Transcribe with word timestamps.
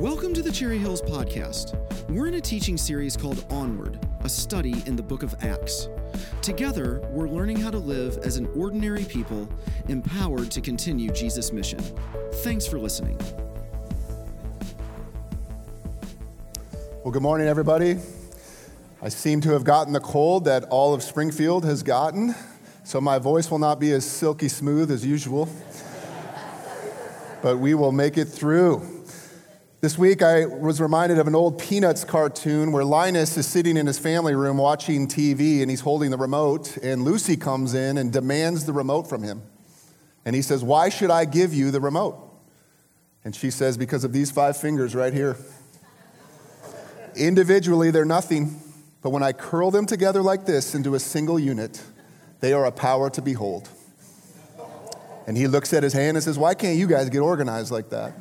Welcome 0.00 0.32
to 0.32 0.40
the 0.40 0.50
Cherry 0.50 0.78
Hills 0.78 1.02
Podcast. 1.02 1.76
We're 2.08 2.26
in 2.26 2.32
a 2.36 2.40
teaching 2.40 2.78
series 2.78 3.18
called 3.18 3.44
Onward, 3.50 3.98
a 4.20 4.30
study 4.30 4.82
in 4.86 4.96
the 4.96 5.02
book 5.02 5.22
of 5.22 5.34
Acts. 5.44 5.88
Together, 6.40 7.06
we're 7.10 7.28
learning 7.28 7.58
how 7.58 7.70
to 7.70 7.76
live 7.76 8.16
as 8.22 8.38
an 8.38 8.46
ordinary 8.56 9.04
people, 9.04 9.46
empowered 9.88 10.50
to 10.52 10.62
continue 10.62 11.12
Jesus' 11.12 11.52
mission. 11.52 11.80
Thanks 12.36 12.66
for 12.66 12.78
listening. 12.78 13.20
Well, 17.04 17.12
good 17.12 17.20
morning, 17.20 17.46
everybody. 17.46 17.98
I 19.02 19.10
seem 19.10 19.42
to 19.42 19.50
have 19.50 19.64
gotten 19.64 19.92
the 19.92 20.00
cold 20.00 20.46
that 20.46 20.64
all 20.70 20.94
of 20.94 21.02
Springfield 21.02 21.66
has 21.66 21.82
gotten, 21.82 22.34
so 22.84 23.02
my 23.02 23.18
voice 23.18 23.50
will 23.50 23.58
not 23.58 23.78
be 23.78 23.92
as 23.92 24.10
silky 24.10 24.48
smooth 24.48 24.90
as 24.90 25.04
usual. 25.04 25.46
but 27.42 27.58
we 27.58 27.74
will 27.74 27.92
make 27.92 28.16
it 28.16 28.28
through. 28.28 28.99
This 29.82 29.96
week, 29.96 30.20
I 30.20 30.44
was 30.44 30.78
reminded 30.78 31.18
of 31.18 31.26
an 31.26 31.34
old 31.34 31.58
Peanuts 31.58 32.04
cartoon 32.04 32.70
where 32.70 32.84
Linus 32.84 33.38
is 33.38 33.46
sitting 33.46 33.78
in 33.78 33.86
his 33.86 33.98
family 33.98 34.34
room 34.34 34.58
watching 34.58 35.08
TV 35.08 35.62
and 35.62 35.70
he's 35.70 35.80
holding 35.80 36.10
the 36.10 36.18
remote, 36.18 36.76
and 36.82 37.02
Lucy 37.02 37.34
comes 37.34 37.72
in 37.72 37.96
and 37.96 38.12
demands 38.12 38.66
the 38.66 38.74
remote 38.74 39.08
from 39.08 39.22
him. 39.22 39.40
And 40.26 40.36
he 40.36 40.42
says, 40.42 40.62
Why 40.62 40.90
should 40.90 41.10
I 41.10 41.24
give 41.24 41.54
you 41.54 41.70
the 41.70 41.80
remote? 41.80 42.18
And 43.24 43.34
she 43.34 43.50
says, 43.50 43.78
Because 43.78 44.04
of 44.04 44.12
these 44.12 44.30
five 44.30 44.58
fingers 44.58 44.94
right 44.94 45.14
here. 45.14 45.38
Individually, 47.16 47.90
they're 47.90 48.04
nothing, 48.04 48.60
but 49.00 49.10
when 49.10 49.22
I 49.22 49.32
curl 49.32 49.70
them 49.70 49.86
together 49.86 50.20
like 50.20 50.44
this 50.44 50.74
into 50.74 50.94
a 50.94 51.00
single 51.00 51.38
unit, 51.38 51.82
they 52.40 52.52
are 52.52 52.66
a 52.66 52.72
power 52.72 53.08
to 53.08 53.22
behold. 53.22 53.70
And 55.26 55.38
he 55.38 55.46
looks 55.46 55.72
at 55.72 55.82
his 55.82 55.94
hand 55.94 56.18
and 56.18 56.24
says, 56.24 56.38
Why 56.38 56.52
can't 56.52 56.76
you 56.76 56.86
guys 56.86 57.08
get 57.08 57.20
organized 57.20 57.70
like 57.70 57.88
that? 57.88 58.12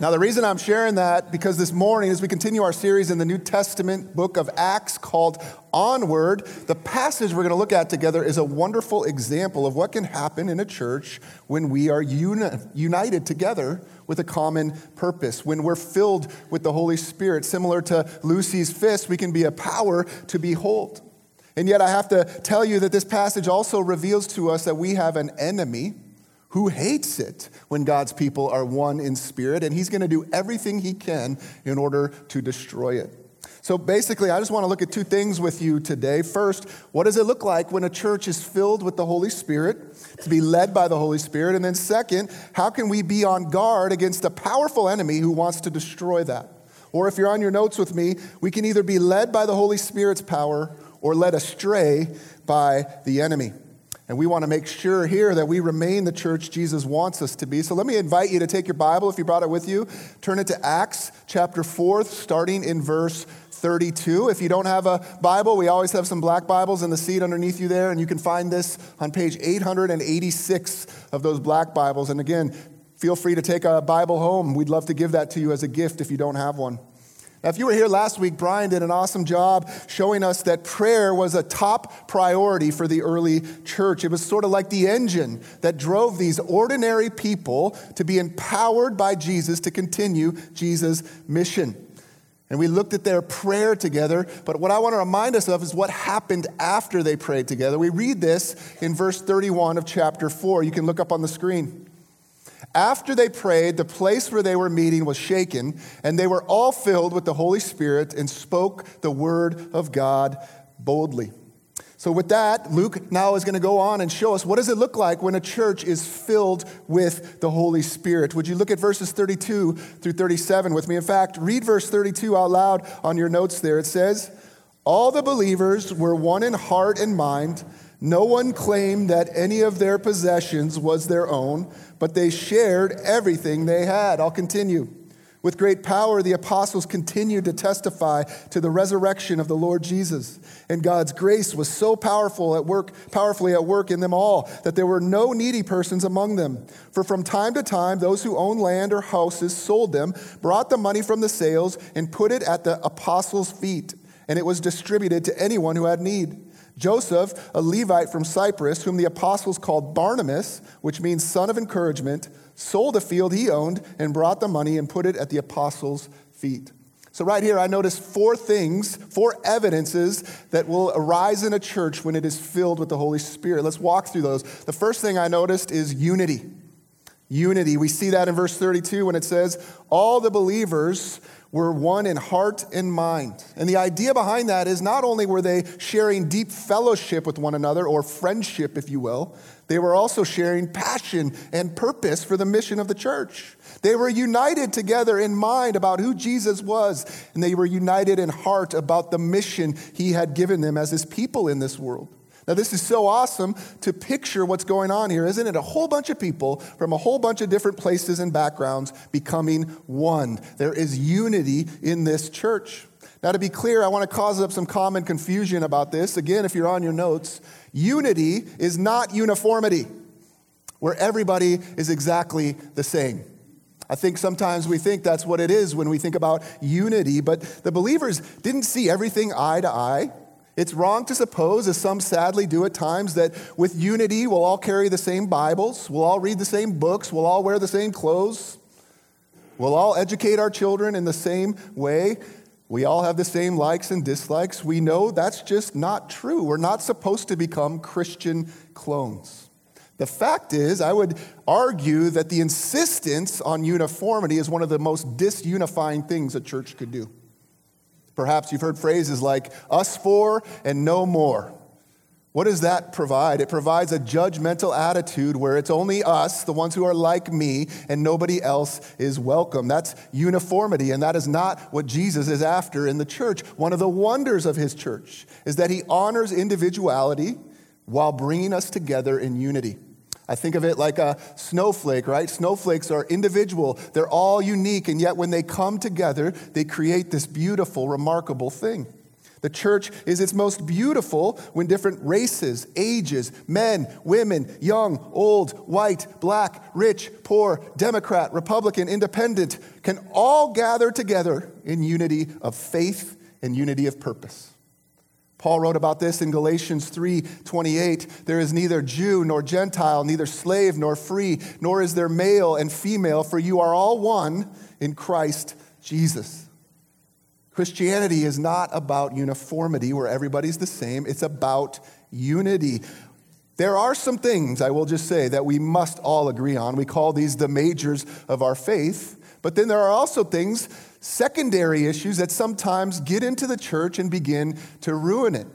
Now, 0.00 0.12
the 0.12 0.18
reason 0.20 0.44
I'm 0.44 0.58
sharing 0.58 0.94
that, 0.94 1.32
because 1.32 1.58
this 1.58 1.72
morning, 1.72 2.10
as 2.10 2.22
we 2.22 2.28
continue 2.28 2.62
our 2.62 2.72
series 2.72 3.10
in 3.10 3.18
the 3.18 3.24
New 3.24 3.36
Testament 3.36 4.14
book 4.14 4.36
of 4.36 4.48
Acts 4.56 4.96
called 4.96 5.42
Onward, 5.72 6.46
the 6.68 6.76
passage 6.76 7.32
we're 7.32 7.42
going 7.42 7.48
to 7.48 7.56
look 7.56 7.72
at 7.72 7.90
together 7.90 8.22
is 8.22 8.36
a 8.36 8.44
wonderful 8.44 9.02
example 9.02 9.66
of 9.66 9.74
what 9.74 9.90
can 9.90 10.04
happen 10.04 10.48
in 10.48 10.60
a 10.60 10.64
church 10.64 11.20
when 11.48 11.68
we 11.68 11.90
are 11.90 12.00
uni- 12.00 12.58
united 12.74 13.26
together 13.26 13.82
with 14.06 14.20
a 14.20 14.24
common 14.24 14.70
purpose. 14.94 15.44
When 15.44 15.64
we're 15.64 15.74
filled 15.74 16.32
with 16.48 16.62
the 16.62 16.72
Holy 16.72 16.96
Spirit, 16.96 17.44
similar 17.44 17.82
to 17.82 18.08
Lucy's 18.22 18.70
fist, 18.70 19.08
we 19.08 19.16
can 19.16 19.32
be 19.32 19.42
a 19.42 19.52
power 19.52 20.04
to 20.28 20.38
behold. 20.38 21.00
And 21.56 21.68
yet, 21.68 21.80
I 21.80 21.90
have 21.90 22.06
to 22.10 22.24
tell 22.44 22.64
you 22.64 22.78
that 22.78 22.92
this 22.92 23.02
passage 23.02 23.48
also 23.48 23.80
reveals 23.80 24.28
to 24.28 24.48
us 24.48 24.64
that 24.64 24.76
we 24.76 24.94
have 24.94 25.16
an 25.16 25.32
enemy 25.40 25.94
who 26.50 26.68
hates 26.68 27.18
it 27.20 27.50
when 27.68 27.84
God's 27.84 28.12
people 28.12 28.48
are 28.48 28.64
one 28.64 29.00
in 29.00 29.16
spirit, 29.16 29.62
and 29.62 29.74
he's 29.74 29.88
going 29.88 30.00
to 30.00 30.08
do 30.08 30.26
everything 30.32 30.80
he 30.80 30.94
can 30.94 31.38
in 31.64 31.78
order 31.78 32.08
to 32.28 32.40
destroy 32.40 33.00
it. 33.00 33.10
So 33.60 33.76
basically, 33.76 34.30
I 34.30 34.38
just 34.38 34.50
want 34.50 34.64
to 34.64 34.66
look 34.66 34.80
at 34.80 34.90
two 34.90 35.04
things 35.04 35.40
with 35.40 35.60
you 35.60 35.78
today. 35.78 36.22
First, 36.22 36.68
what 36.92 37.04
does 37.04 37.18
it 37.18 37.24
look 37.24 37.44
like 37.44 37.70
when 37.70 37.84
a 37.84 37.90
church 37.90 38.26
is 38.26 38.42
filled 38.42 38.82
with 38.82 38.96
the 38.96 39.04
Holy 39.04 39.28
Spirit, 39.28 39.94
to 40.22 40.30
be 40.30 40.40
led 40.40 40.72
by 40.72 40.88
the 40.88 40.98
Holy 40.98 41.18
Spirit? 41.18 41.54
And 41.54 41.62
then, 41.64 41.74
second, 41.74 42.30
how 42.54 42.70
can 42.70 42.88
we 42.88 43.02
be 43.02 43.24
on 43.24 43.50
guard 43.50 43.92
against 43.92 44.24
a 44.24 44.30
powerful 44.30 44.88
enemy 44.88 45.18
who 45.18 45.30
wants 45.30 45.60
to 45.62 45.70
destroy 45.70 46.24
that? 46.24 46.48
Or 46.92 47.08
if 47.08 47.18
you're 47.18 47.28
on 47.28 47.42
your 47.42 47.50
notes 47.50 47.76
with 47.76 47.94
me, 47.94 48.16
we 48.40 48.50
can 48.50 48.64
either 48.64 48.82
be 48.82 48.98
led 48.98 49.32
by 49.32 49.44
the 49.44 49.54
Holy 49.54 49.76
Spirit's 49.76 50.22
power 50.22 50.74
or 51.02 51.14
led 51.14 51.34
astray 51.34 52.08
by 52.46 52.86
the 53.04 53.20
enemy. 53.20 53.52
And 54.08 54.16
we 54.16 54.26
want 54.26 54.42
to 54.42 54.46
make 54.46 54.66
sure 54.66 55.06
here 55.06 55.34
that 55.34 55.46
we 55.46 55.60
remain 55.60 56.04
the 56.04 56.12
church 56.12 56.50
Jesus 56.50 56.86
wants 56.86 57.20
us 57.20 57.36
to 57.36 57.46
be. 57.46 57.60
So 57.60 57.74
let 57.74 57.86
me 57.86 57.96
invite 57.96 58.30
you 58.30 58.38
to 58.38 58.46
take 58.46 58.66
your 58.66 58.74
Bible, 58.74 59.10
if 59.10 59.18
you 59.18 59.24
brought 59.24 59.42
it 59.42 59.50
with 59.50 59.68
you, 59.68 59.86
turn 60.22 60.38
it 60.38 60.46
to 60.46 60.66
Acts 60.66 61.12
chapter 61.26 61.62
4, 61.62 62.04
starting 62.04 62.64
in 62.64 62.80
verse 62.80 63.26
32. 63.58 64.30
If 64.30 64.40
you 64.40 64.48
don't 64.48 64.64
have 64.64 64.86
a 64.86 65.04
Bible, 65.20 65.58
we 65.58 65.68
always 65.68 65.92
have 65.92 66.06
some 66.06 66.22
black 66.22 66.46
Bibles 66.46 66.82
in 66.82 66.88
the 66.88 66.96
seat 66.96 67.22
underneath 67.22 67.60
you 67.60 67.68
there, 67.68 67.90
and 67.90 68.00
you 68.00 68.06
can 68.06 68.18
find 68.18 68.50
this 68.50 68.78
on 68.98 69.10
page 69.10 69.36
886 69.40 70.86
of 71.12 71.22
those 71.22 71.38
black 71.38 71.74
Bibles. 71.74 72.08
And 72.08 72.18
again, 72.18 72.56
feel 72.96 73.14
free 73.14 73.34
to 73.34 73.42
take 73.42 73.64
a 73.64 73.82
Bible 73.82 74.18
home. 74.18 74.54
We'd 74.54 74.70
love 74.70 74.86
to 74.86 74.94
give 74.94 75.12
that 75.12 75.30
to 75.32 75.40
you 75.40 75.52
as 75.52 75.62
a 75.62 75.68
gift 75.68 76.00
if 76.00 76.10
you 76.10 76.16
don't 76.16 76.36
have 76.36 76.56
one. 76.56 76.78
Now, 77.42 77.50
if 77.50 77.58
you 77.58 77.66
were 77.66 77.72
here 77.72 77.86
last 77.86 78.18
week, 78.18 78.36
Brian 78.36 78.70
did 78.70 78.82
an 78.82 78.90
awesome 78.90 79.24
job 79.24 79.70
showing 79.86 80.24
us 80.24 80.42
that 80.42 80.64
prayer 80.64 81.14
was 81.14 81.36
a 81.36 81.42
top 81.42 82.08
priority 82.08 82.72
for 82.72 82.88
the 82.88 83.02
early 83.02 83.42
church. 83.64 84.04
It 84.04 84.10
was 84.10 84.24
sort 84.24 84.44
of 84.44 84.50
like 84.50 84.70
the 84.70 84.88
engine 84.88 85.42
that 85.60 85.76
drove 85.76 86.18
these 86.18 86.40
ordinary 86.40 87.10
people 87.10 87.78
to 87.94 88.04
be 88.04 88.18
empowered 88.18 88.96
by 88.96 89.14
Jesus 89.14 89.60
to 89.60 89.70
continue 89.70 90.32
Jesus' 90.52 91.04
mission. 91.28 91.76
And 92.50 92.58
we 92.58 92.66
looked 92.66 92.94
at 92.94 93.04
their 93.04 93.22
prayer 93.22 93.76
together, 93.76 94.26
but 94.44 94.58
what 94.58 94.70
I 94.70 94.78
want 94.78 94.94
to 94.94 94.98
remind 94.98 95.36
us 95.36 95.48
of 95.48 95.62
is 95.62 95.74
what 95.74 95.90
happened 95.90 96.46
after 96.58 97.02
they 97.02 97.14
prayed 97.14 97.46
together. 97.46 97.78
We 97.78 97.90
read 97.90 98.20
this 98.20 98.56
in 98.80 98.94
verse 98.94 99.20
31 99.20 99.78
of 99.78 99.84
chapter 99.84 100.30
4. 100.30 100.62
You 100.64 100.70
can 100.70 100.86
look 100.86 100.98
up 100.98 101.12
on 101.12 101.22
the 101.22 101.28
screen. 101.28 101.87
After 102.74 103.14
they 103.14 103.28
prayed, 103.28 103.76
the 103.76 103.84
place 103.84 104.30
where 104.30 104.42
they 104.42 104.56
were 104.56 104.68
meeting 104.68 105.04
was 105.04 105.16
shaken, 105.16 105.80
and 106.02 106.18
they 106.18 106.26
were 106.26 106.42
all 106.44 106.72
filled 106.72 107.12
with 107.12 107.24
the 107.24 107.34
Holy 107.34 107.60
Spirit 107.60 108.14
and 108.14 108.28
spoke 108.28 109.00
the 109.00 109.10
word 109.10 109.72
of 109.72 109.92
God 109.92 110.36
boldly. 110.78 111.32
So, 111.96 112.12
with 112.12 112.28
that, 112.28 112.70
Luke 112.70 113.10
now 113.10 113.34
is 113.34 113.42
going 113.42 113.54
to 113.54 113.60
go 113.60 113.78
on 113.78 114.00
and 114.00 114.10
show 114.10 114.32
us 114.32 114.46
what 114.46 114.54
does 114.54 114.68
it 114.68 114.78
look 114.78 114.96
like 114.96 115.20
when 115.20 115.34
a 115.34 115.40
church 115.40 115.82
is 115.82 116.06
filled 116.06 116.64
with 116.86 117.40
the 117.40 117.50
Holy 117.50 117.82
Spirit. 117.82 118.36
Would 118.36 118.46
you 118.46 118.54
look 118.54 118.70
at 118.70 118.78
verses 118.78 119.10
32 119.10 119.72
through 119.72 120.12
37 120.12 120.74
with 120.74 120.86
me? 120.86 120.94
In 120.94 121.02
fact, 121.02 121.36
read 121.40 121.64
verse 121.64 121.90
32 121.90 122.36
out 122.36 122.52
loud 122.52 122.88
on 123.02 123.16
your 123.16 123.28
notes 123.28 123.58
there. 123.60 123.80
It 123.80 123.86
says, 123.86 124.30
All 124.84 125.10
the 125.10 125.22
believers 125.22 125.92
were 125.92 126.14
one 126.14 126.44
in 126.44 126.54
heart 126.54 127.00
and 127.00 127.16
mind. 127.16 127.64
No 128.00 128.24
one 128.24 128.52
claimed 128.52 129.10
that 129.10 129.28
any 129.34 129.60
of 129.60 129.78
their 129.78 129.98
possessions 129.98 130.78
was 130.78 131.08
their 131.08 131.28
own, 131.28 131.72
but 131.98 132.14
they 132.14 132.30
shared 132.30 132.92
everything 133.02 133.66
they 133.66 133.86
had. 133.86 134.20
I'll 134.20 134.30
continue. 134.30 134.88
With 135.40 135.56
great 135.56 135.84
power, 135.84 136.20
the 136.20 136.32
apostles 136.32 136.84
continued 136.84 137.44
to 137.44 137.52
testify 137.52 138.24
to 138.50 138.60
the 138.60 138.70
resurrection 138.70 139.38
of 139.38 139.46
the 139.46 139.56
Lord 139.56 139.82
Jesus. 139.82 140.40
And 140.68 140.82
God's 140.82 141.12
grace 141.12 141.54
was 141.54 141.68
so 141.68 141.94
powerful 141.94 142.56
at 142.56 142.66
work, 142.66 142.92
powerfully 143.12 143.52
at 143.54 143.64
work 143.64 143.92
in 143.92 144.00
them 144.00 144.12
all 144.12 144.50
that 144.64 144.74
there 144.74 144.86
were 144.86 145.00
no 145.00 145.32
needy 145.32 145.62
persons 145.62 146.02
among 146.02 146.36
them. 146.36 146.66
For 146.90 147.04
from 147.04 147.22
time 147.22 147.54
to 147.54 147.62
time, 147.62 148.00
those 148.00 148.24
who 148.24 148.36
owned 148.36 148.60
land 148.60 148.92
or 148.92 149.00
houses 149.00 149.56
sold 149.56 149.92
them, 149.92 150.12
brought 150.42 150.70
the 150.70 150.76
money 150.76 151.02
from 151.02 151.20
the 151.20 151.28
sales, 151.28 151.78
and 151.94 152.10
put 152.10 152.32
it 152.32 152.42
at 152.42 152.64
the 152.64 152.80
apostles' 152.84 153.52
feet, 153.52 153.94
and 154.26 154.40
it 154.40 154.44
was 154.44 154.60
distributed 154.60 155.24
to 155.26 155.40
anyone 155.40 155.76
who 155.76 155.84
had 155.84 156.00
need. 156.00 156.47
Joseph, 156.78 157.50
a 157.54 157.60
Levite 157.60 158.10
from 158.10 158.24
Cyprus, 158.24 158.84
whom 158.84 158.96
the 158.96 159.04
apostles 159.04 159.58
called 159.58 159.94
Barnabas, 159.94 160.62
which 160.80 161.00
means 161.00 161.22
son 161.24 161.50
of 161.50 161.58
encouragement, 161.58 162.28
sold 162.54 162.96
a 162.96 163.00
field 163.00 163.34
he 163.34 163.50
owned 163.50 163.82
and 163.98 164.14
brought 164.14 164.40
the 164.40 164.48
money 164.48 164.78
and 164.78 164.88
put 164.88 165.04
it 165.04 165.16
at 165.16 165.28
the 165.28 165.36
apostles' 165.36 166.08
feet. 166.32 166.72
So, 167.10 167.24
right 167.24 167.42
here, 167.42 167.58
I 167.58 167.66
notice 167.66 167.98
four 167.98 168.36
things, 168.36 168.94
four 168.94 169.34
evidences 169.44 170.22
that 170.50 170.68
will 170.68 170.92
arise 170.94 171.42
in 171.42 171.52
a 171.52 171.58
church 171.58 172.04
when 172.04 172.14
it 172.14 172.24
is 172.24 172.38
filled 172.38 172.78
with 172.78 172.88
the 172.88 172.96
Holy 172.96 173.18
Spirit. 173.18 173.64
Let's 173.64 173.80
walk 173.80 174.08
through 174.08 174.22
those. 174.22 174.44
The 174.64 174.72
first 174.72 175.00
thing 175.00 175.18
I 175.18 175.26
noticed 175.26 175.72
is 175.72 175.92
unity. 175.92 176.42
Unity. 177.28 177.76
We 177.76 177.88
see 177.88 178.10
that 178.10 178.28
in 178.28 178.34
verse 178.34 178.56
32 178.56 179.04
when 179.06 179.14
it 179.14 179.24
says, 179.24 179.58
All 179.90 180.20
the 180.20 180.30
believers 180.30 181.20
were 181.50 181.72
one 181.72 182.06
in 182.06 182.16
heart 182.16 182.64
and 182.74 182.92
mind. 182.92 183.44
And 183.56 183.68
the 183.68 183.76
idea 183.76 184.12
behind 184.12 184.48
that 184.48 184.66
is 184.66 184.82
not 184.82 185.04
only 185.04 185.24
were 185.24 185.40
they 185.40 185.64
sharing 185.78 186.28
deep 186.28 186.50
fellowship 186.50 187.26
with 187.26 187.38
one 187.38 187.54
another, 187.54 187.86
or 187.86 188.02
friendship, 188.02 188.76
if 188.76 188.90
you 188.90 189.00
will, 189.00 189.34
they 189.66 189.78
were 189.78 189.94
also 189.94 190.24
sharing 190.24 190.70
passion 190.70 191.34
and 191.52 191.74
purpose 191.74 192.24
for 192.24 192.36
the 192.36 192.44
mission 192.44 192.78
of 192.78 192.88
the 192.88 192.94
church. 192.94 193.56
They 193.82 193.94
were 193.94 194.08
united 194.08 194.72
together 194.72 195.18
in 195.18 195.34
mind 195.34 195.76
about 195.76 196.00
who 196.00 196.14
Jesus 196.14 196.62
was, 196.62 197.06
and 197.34 197.42
they 197.42 197.54
were 197.54 197.66
united 197.66 198.18
in 198.18 198.28
heart 198.28 198.74
about 198.74 199.10
the 199.10 199.18
mission 199.18 199.74
he 199.94 200.12
had 200.12 200.34
given 200.34 200.60
them 200.60 200.76
as 200.76 200.90
his 200.90 201.04
people 201.04 201.48
in 201.48 201.58
this 201.58 201.78
world. 201.78 202.14
Now, 202.48 202.54
this 202.54 202.72
is 202.72 202.80
so 202.80 203.06
awesome 203.06 203.54
to 203.82 203.92
picture 203.92 204.46
what's 204.46 204.64
going 204.64 204.90
on 204.90 205.10
here, 205.10 205.26
isn't 205.26 205.46
it? 205.46 205.54
A 205.54 205.60
whole 205.60 205.86
bunch 205.86 206.08
of 206.08 206.18
people 206.18 206.60
from 206.60 206.94
a 206.94 206.96
whole 206.96 207.18
bunch 207.18 207.42
of 207.42 207.50
different 207.50 207.76
places 207.76 208.20
and 208.20 208.32
backgrounds 208.32 208.94
becoming 209.12 209.64
one. 209.86 210.40
There 210.56 210.72
is 210.72 210.98
unity 210.98 211.68
in 211.82 212.04
this 212.04 212.30
church. 212.30 212.86
Now, 213.22 213.32
to 213.32 213.38
be 213.38 213.50
clear, 213.50 213.84
I 213.84 213.88
want 213.88 214.08
to 214.08 214.16
cause 214.16 214.40
up 214.40 214.50
some 214.50 214.64
common 214.64 215.04
confusion 215.04 215.62
about 215.62 215.92
this. 215.92 216.16
Again, 216.16 216.46
if 216.46 216.54
you're 216.54 216.68
on 216.68 216.82
your 216.82 216.94
notes, 216.94 217.42
unity 217.74 218.44
is 218.58 218.78
not 218.78 219.14
uniformity, 219.14 219.86
where 220.78 220.94
everybody 220.94 221.58
is 221.76 221.90
exactly 221.90 222.52
the 222.74 222.82
same. 222.82 223.24
I 223.90 223.94
think 223.94 224.16
sometimes 224.16 224.66
we 224.66 224.78
think 224.78 225.02
that's 225.02 225.26
what 225.26 225.40
it 225.40 225.50
is 225.50 225.76
when 225.76 225.90
we 225.90 225.98
think 225.98 226.14
about 226.14 226.42
unity, 226.62 227.20
but 227.20 227.42
the 227.62 227.72
believers 227.72 228.20
didn't 228.20 228.62
see 228.62 228.88
everything 228.88 229.34
eye 229.34 229.60
to 229.60 229.68
eye. 229.68 230.12
It's 230.58 230.74
wrong 230.74 231.04
to 231.04 231.14
suppose, 231.14 231.68
as 231.68 231.76
some 231.76 232.00
sadly 232.00 232.44
do 232.44 232.64
at 232.64 232.74
times, 232.74 233.14
that 233.14 233.32
with 233.56 233.76
unity 233.76 234.26
we'll 234.26 234.42
all 234.42 234.58
carry 234.58 234.88
the 234.88 234.98
same 234.98 235.28
Bibles, 235.28 235.88
we'll 235.88 236.02
all 236.02 236.18
read 236.18 236.40
the 236.40 236.44
same 236.44 236.80
books, 236.80 237.12
we'll 237.12 237.26
all 237.26 237.44
wear 237.44 237.60
the 237.60 237.68
same 237.68 237.92
clothes. 237.92 238.58
We'll 239.56 239.76
all 239.76 239.94
educate 239.94 240.40
our 240.40 240.50
children 240.50 240.96
in 240.96 241.04
the 241.04 241.12
same 241.12 241.54
way. 241.76 242.16
We 242.68 242.84
all 242.86 243.04
have 243.04 243.16
the 243.16 243.24
same 243.24 243.56
likes 243.56 243.92
and 243.92 244.04
dislikes. 244.04 244.64
We 244.64 244.80
know 244.80 245.12
that's 245.12 245.42
just 245.42 245.76
not 245.76 246.10
true. 246.10 246.42
We're 246.42 246.56
not 246.56 246.82
supposed 246.82 247.28
to 247.28 247.36
become 247.36 247.78
Christian 247.78 248.52
clones. 248.74 249.50
The 249.98 250.06
fact 250.06 250.52
is, 250.52 250.80
I 250.80 250.92
would 250.92 251.16
argue 251.46 252.10
that 252.10 252.30
the 252.30 252.40
insistence 252.40 253.40
on 253.40 253.62
uniformity 253.62 254.38
is 254.38 254.50
one 254.50 254.62
of 254.62 254.70
the 254.70 254.80
most 254.80 255.16
disunifying 255.16 256.08
things 256.08 256.34
a 256.34 256.40
church 256.40 256.76
could 256.76 256.90
do. 256.90 257.08
Perhaps 258.18 258.50
you've 258.50 258.62
heard 258.62 258.76
phrases 258.76 259.22
like 259.22 259.52
us 259.70 259.96
four 259.96 260.42
and 260.64 260.84
no 260.84 261.06
more. 261.06 261.54
What 262.32 262.44
does 262.44 262.62
that 262.62 262.92
provide? 262.92 263.40
It 263.40 263.48
provides 263.48 263.92
a 263.92 263.98
judgmental 264.00 264.76
attitude 264.76 265.36
where 265.36 265.56
it's 265.56 265.70
only 265.70 266.02
us, 266.02 266.42
the 266.42 266.52
ones 266.52 266.74
who 266.74 266.82
are 266.82 266.94
like 266.94 267.32
me, 267.32 267.68
and 267.88 268.02
nobody 268.02 268.42
else 268.42 268.80
is 268.98 269.20
welcome. 269.20 269.68
That's 269.68 269.94
uniformity, 270.10 270.90
and 270.90 271.00
that 271.04 271.14
is 271.14 271.28
not 271.28 271.60
what 271.72 271.86
Jesus 271.86 272.26
is 272.26 272.42
after 272.42 272.88
in 272.88 272.98
the 272.98 273.04
church. 273.04 273.42
One 273.56 273.72
of 273.72 273.78
the 273.78 273.88
wonders 273.88 274.46
of 274.46 274.56
his 274.56 274.74
church 274.74 275.24
is 275.46 275.54
that 275.54 275.70
he 275.70 275.84
honors 275.88 276.32
individuality 276.32 277.36
while 277.84 278.10
bringing 278.10 278.52
us 278.52 278.68
together 278.68 279.16
in 279.16 279.40
unity. 279.40 279.78
I 280.28 280.34
think 280.34 280.54
of 280.54 280.64
it 280.64 280.78
like 280.78 280.98
a 280.98 281.16
snowflake, 281.36 282.06
right? 282.06 282.28
Snowflakes 282.28 282.90
are 282.90 283.06
individual, 283.06 283.78
they're 283.94 284.08
all 284.08 284.42
unique, 284.42 284.88
and 284.88 285.00
yet 285.00 285.16
when 285.16 285.30
they 285.30 285.42
come 285.42 285.78
together, 285.78 286.32
they 286.32 286.64
create 286.64 287.10
this 287.10 287.26
beautiful, 287.26 287.88
remarkable 287.88 288.50
thing. 288.50 288.86
The 289.40 289.50
church 289.50 289.90
is 290.04 290.20
its 290.20 290.34
most 290.34 290.66
beautiful 290.66 291.38
when 291.52 291.66
different 291.66 292.00
races, 292.02 292.66
ages, 292.76 293.30
men, 293.46 293.86
women, 294.04 294.54
young, 294.60 294.98
old, 295.12 295.52
white, 295.68 296.06
black, 296.20 296.62
rich, 296.74 297.10
poor, 297.22 297.62
Democrat, 297.76 298.32
Republican, 298.32 298.88
independent 298.88 299.58
can 299.82 299.98
all 300.12 300.52
gather 300.52 300.90
together 300.90 301.52
in 301.64 301.82
unity 301.82 302.26
of 302.42 302.54
faith 302.54 303.16
and 303.40 303.56
unity 303.56 303.86
of 303.86 304.00
purpose. 304.00 304.52
Paul 305.38 305.60
wrote 305.60 305.76
about 305.76 306.00
this 306.00 306.20
in 306.20 306.30
Galatians 306.32 306.90
3:28. 306.90 308.26
There 308.26 308.40
is 308.40 308.52
neither 308.52 308.82
Jew 308.82 309.24
nor 309.24 309.40
Gentile, 309.42 310.04
neither 310.04 310.26
slave 310.26 310.76
nor 310.76 310.96
free, 310.96 311.40
nor 311.60 311.80
is 311.80 311.94
there 311.94 312.08
male 312.08 312.56
and 312.56 312.70
female, 312.72 313.22
for 313.22 313.38
you 313.38 313.60
are 313.60 313.72
all 313.72 314.00
one 314.00 314.50
in 314.80 314.94
Christ 314.94 315.54
Jesus. 315.80 316.46
Christianity 317.52 318.24
is 318.24 318.38
not 318.38 318.70
about 318.72 319.16
uniformity 319.16 319.92
where 319.92 320.06
everybody's 320.06 320.58
the 320.58 320.66
same, 320.66 321.06
it's 321.06 321.22
about 321.22 321.80
unity. 322.10 322.82
There 323.56 323.76
are 323.76 323.94
some 323.96 324.18
things, 324.18 324.62
I 324.62 324.70
will 324.70 324.86
just 324.86 325.08
say, 325.08 325.26
that 325.26 325.44
we 325.44 325.58
must 325.58 325.98
all 325.98 326.28
agree 326.28 326.56
on. 326.56 326.76
We 326.76 326.84
call 326.84 327.12
these 327.12 327.36
the 327.36 327.48
majors 327.48 328.06
of 328.28 328.40
our 328.42 328.54
faith. 328.54 329.16
But 329.42 329.56
then 329.56 329.66
there 329.66 329.80
are 329.80 329.90
also 329.90 330.22
things, 330.22 330.68
secondary 331.00 331.86
issues, 331.86 332.16
that 332.18 332.30
sometimes 332.30 333.00
get 333.00 333.22
into 333.22 333.46
the 333.46 333.56
church 333.56 333.98
and 333.98 334.10
begin 334.10 334.58
to 334.82 334.94
ruin 334.94 335.34
it. 335.34 335.46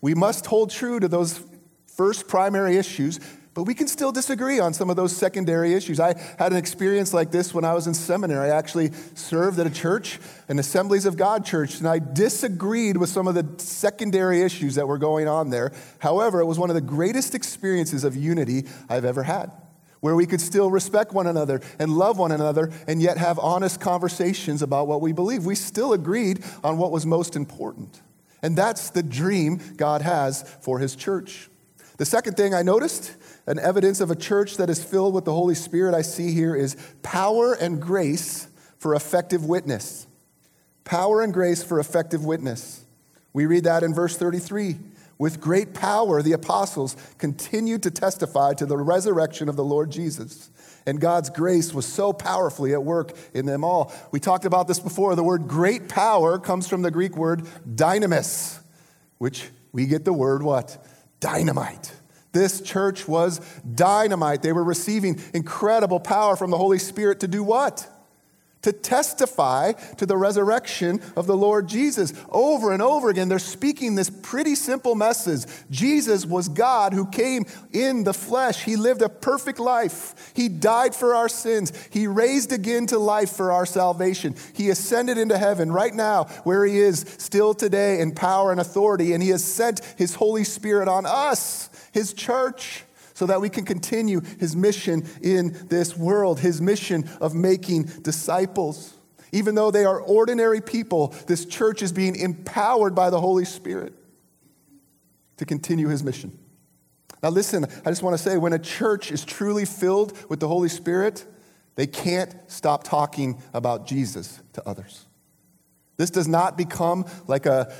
We 0.00 0.14
must 0.14 0.46
hold 0.46 0.70
true 0.70 1.00
to 1.00 1.08
those 1.08 1.40
first 1.86 2.28
primary 2.28 2.76
issues 2.76 3.20
but 3.52 3.64
we 3.64 3.74
can 3.74 3.88
still 3.88 4.12
disagree 4.12 4.60
on 4.60 4.72
some 4.72 4.90
of 4.90 4.96
those 4.96 5.14
secondary 5.14 5.74
issues. 5.74 5.98
I 5.98 6.14
had 6.38 6.52
an 6.52 6.58
experience 6.58 7.12
like 7.12 7.32
this 7.32 7.52
when 7.52 7.64
I 7.64 7.74
was 7.74 7.86
in 7.86 7.94
seminary. 7.94 8.50
I 8.50 8.56
actually 8.56 8.92
served 9.14 9.58
at 9.58 9.66
a 9.66 9.70
church, 9.70 10.20
an 10.48 10.58
Assemblies 10.58 11.04
of 11.04 11.16
God 11.16 11.44
church, 11.44 11.78
and 11.78 11.88
I 11.88 11.98
disagreed 11.98 12.96
with 12.96 13.08
some 13.08 13.26
of 13.26 13.34
the 13.34 13.46
secondary 13.62 14.42
issues 14.42 14.76
that 14.76 14.86
were 14.86 14.98
going 14.98 15.26
on 15.26 15.50
there. 15.50 15.72
However, 15.98 16.40
it 16.40 16.46
was 16.46 16.58
one 16.58 16.70
of 16.70 16.74
the 16.74 16.80
greatest 16.80 17.34
experiences 17.34 18.04
of 18.04 18.14
unity 18.14 18.66
I've 18.88 19.04
ever 19.04 19.24
had, 19.24 19.50
where 20.00 20.16
we 20.16 20.26
could 20.26 20.40
still 20.40 20.70
respect 20.70 21.12
one 21.12 21.26
another 21.26 21.60
and 21.78 21.92
love 21.92 22.18
one 22.18 22.32
another 22.32 22.70
and 22.86 23.00
yet 23.00 23.18
have 23.18 23.38
honest 23.38 23.80
conversations 23.80 24.62
about 24.62 24.88
what 24.88 25.00
we 25.00 25.12
believe. 25.12 25.44
We 25.44 25.54
still 25.54 25.92
agreed 25.92 26.42
on 26.64 26.78
what 26.78 26.90
was 26.90 27.06
most 27.06 27.36
important. 27.36 28.00
And 28.42 28.56
that's 28.56 28.90
the 28.90 29.02
dream 29.02 29.60
God 29.76 30.02
has 30.02 30.42
for 30.60 30.78
his 30.78 30.96
church. 30.96 31.48
The 31.98 32.06
second 32.06 32.36
thing 32.36 32.54
I 32.54 32.62
noticed 32.62 33.14
an 33.46 33.58
evidence 33.58 34.00
of 34.00 34.10
a 34.10 34.16
church 34.16 34.56
that 34.56 34.70
is 34.70 34.82
filled 34.82 35.12
with 35.12 35.26
the 35.26 35.34
Holy 35.34 35.54
Spirit 35.54 35.94
I 35.94 36.02
see 36.02 36.32
here 36.32 36.56
is 36.56 36.76
power 37.02 37.52
and 37.52 37.80
grace 37.80 38.48
for 38.78 38.94
effective 38.94 39.44
witness. 39.44 40.06
Power 40.84 41.20
and 41.20 41.32
grace 41.32 41.62
for 41.62 41.78
effective 41.78 42.24
witness. 42.24 42.84
We 43.32 43.44
read 43.44 43.64
that 43.64 43.82
in 43.82 43.94
verse 43.94 44.16
33. 44.16 44.78
With 45.20 45.38
great 45.38 45.74
power, 45.74 46.22
the 46.22 46.32
apostles 46.32 46.96
continued 47.18 47.82
to 47.82 47.90
testify 47.90 48.54
to 48.54 48.64
the 48.64 48.78
resurrection 48.78 49.50
of 49.50 49.56
the 49.56 49.62
Lord 49.62 49.90
Jesus. 49.90 50.50
And 50.86 50.98
God's 50.98 51.28
grace 51.28 51.74
was 51.74 51.84
so 51.84 52.14
powerfully 52.14 52.72
at 52.72 52.82
work 52.82 53.12
in 53.34 53.44
them 53.44 53.62
all. 53.62 53.92
We 54.12 54.18
talked 54.18 54.46
about 54.46 54.66
this 54.66 54.80
before. 54.80 55.14
The 55.14 55.22
word 55.22 55.46
great 55.46 55.90
power 55.90 56.38
comes 56.38 56.66
from 56.66 56.80
the 56.80 56.90
Greek 56.90 57.18
word 57.18 57.42
dynamis, 57.68 58.60
which 59.18 59.50
we 59.72 59.84
get 59.84 60.06
the 60.06 60.12
word 60.14 60.42
what? 60.42 60.82
Dynamite. 61.20 61.92
This 62.32 62.62
church 62.62 63.06
was 63.06 63.40
dynamite. 63.74 64.40
They 64.40 64.54
were 64.54 64.64
receiving 64.64 65.20
incredible 65.34 66.00
power 66.00 66.34
from 66.34 66.50
the 66.50 66.56
Holy 66.56 66.78
Spirit 66.78 67.20
to 67.20 67.28
do 67.28 67.42
what? 67.42 67.86
To 68.62 68.72
testify 68.72 69.72
to 69.72 70.04
the 70.04 70.16
resurrection 70.16 71.00
of 71.16 71.26
the 71.26 71.36
Lord 71.36 71.68
Jesus. 71.68 72.12
Over 72.28 72.72
and 72.72 72.82
over 72.82 73.08
again, 73.08 73.28
they're 73.28 73.38
speaking 73.38 73.94
this 73.94 74.10
pretty 74.10 74.54
simple 74.54 74.94
message. 74.94 75.46
Jesus 75.70 76.26
was 76.26 76.48
God 76.48 76.92
who 76.92 77.06
came 77.06 77.46
in 77.72 78.04
the 78.04 78.12
flesh. 78.12 78.62
He 78.62 78.76
lived 78.76 79.00
a 79.00 79.08
perfect 79.08 79.58
life. 79.58 80.32
He 80.34 80.48
died 80.48 80.94
for 80.94 81.14
our 81.14 81.28
sins. 81.28 81.72
He 81.90 82.06
raised 82.06 82.52
again 82.52 82.86
to 82.88 82.98
life 82.98 83.30
for 83.30 83.50
our 83.50 83.64
salvation. 83.64 84.34
He 84.54 84.68
ascended 84.68 85.16
into 85.16 85.38
heaven 85.38 85.72
right 85.72 85.94
now, 85.94 86.24
where 86.44 86.64
He 86.64 86.78
is 86.78 87.00
still 87.18 87.54
today 87.54 88.00
in 88.00 88.12
power 88.12 88.52
and 88.52 88.60
authority, 88.60 89.14
and 89.14 89.22
He 89.22 89.30
has 89.30 89.42
sent 89.42 89.80
His 89.96 90.14
Holy 90.14 90.44
Spirit 90.44 90.88
on 90.88 91.06
us 91.06 91.70
his 91.92 92.12
church, 92.12 92.84
so 93.20 93.26
that 93.26 93.38
we 93.38 93.50
can 93.50 93.66
continue 93.66 94.22
his 94.38 94.56
mission 94.56 95.06
in 95.20 95.54
this 95.68 95.94
world, 95.94 96.40
his 96.40 96.58
mission 96.62 97.06
of 97.20 97.34
making 97.34 97.82
disciples. 98.00 98.94
Even 99.30 99.54
though 99.54 99.70
they 99.70 99.84
are 99.84 100.00
ordinary 100.00 100.62
people, 100.62 101.08
this 101.26 101.44
church 101.44 101.82
is 101.82 101.92
being 101.92 102.16
empowered 102.16 102.94
by 102.94 103.10
the 103.10 103.20
Holy 103.20 103.44
Spirit 103.44 103.92
to 105.36 105.44
continue 105.44 105.88
his 105.88 106.02
mission. 106.02 106.32
Now, 107.22 107.28
listen, 107.28 107.66
I 107.84 107.90
just 107.90 108.02
want 108.02 108.16
to 108.16 108.22
say 108.22 108.38
when 108.38 108.54
a 108.54 108.58
church 108.58 109.12
is 109.12 109.22
truly 109.22 109.66
filled 109.66 110.16
with 110.30 110.40
the 110.40 110.48
Holy 110.48 110.70
Spirit, 110.70 111.26
they 111.76 111.86
can't 111.86 112.34
stop 112.46 112.84
talking 112.84 113.42
about 113.52 113.86
Jesus 113.86 114.40
to 114.54 114.66
others. 114.66 115.04
This 115.98 116.08
does 116.08 116.26
not 116.26 116.56
become 116.56 117.04
like 117.26 117.44
a 117.44 117.70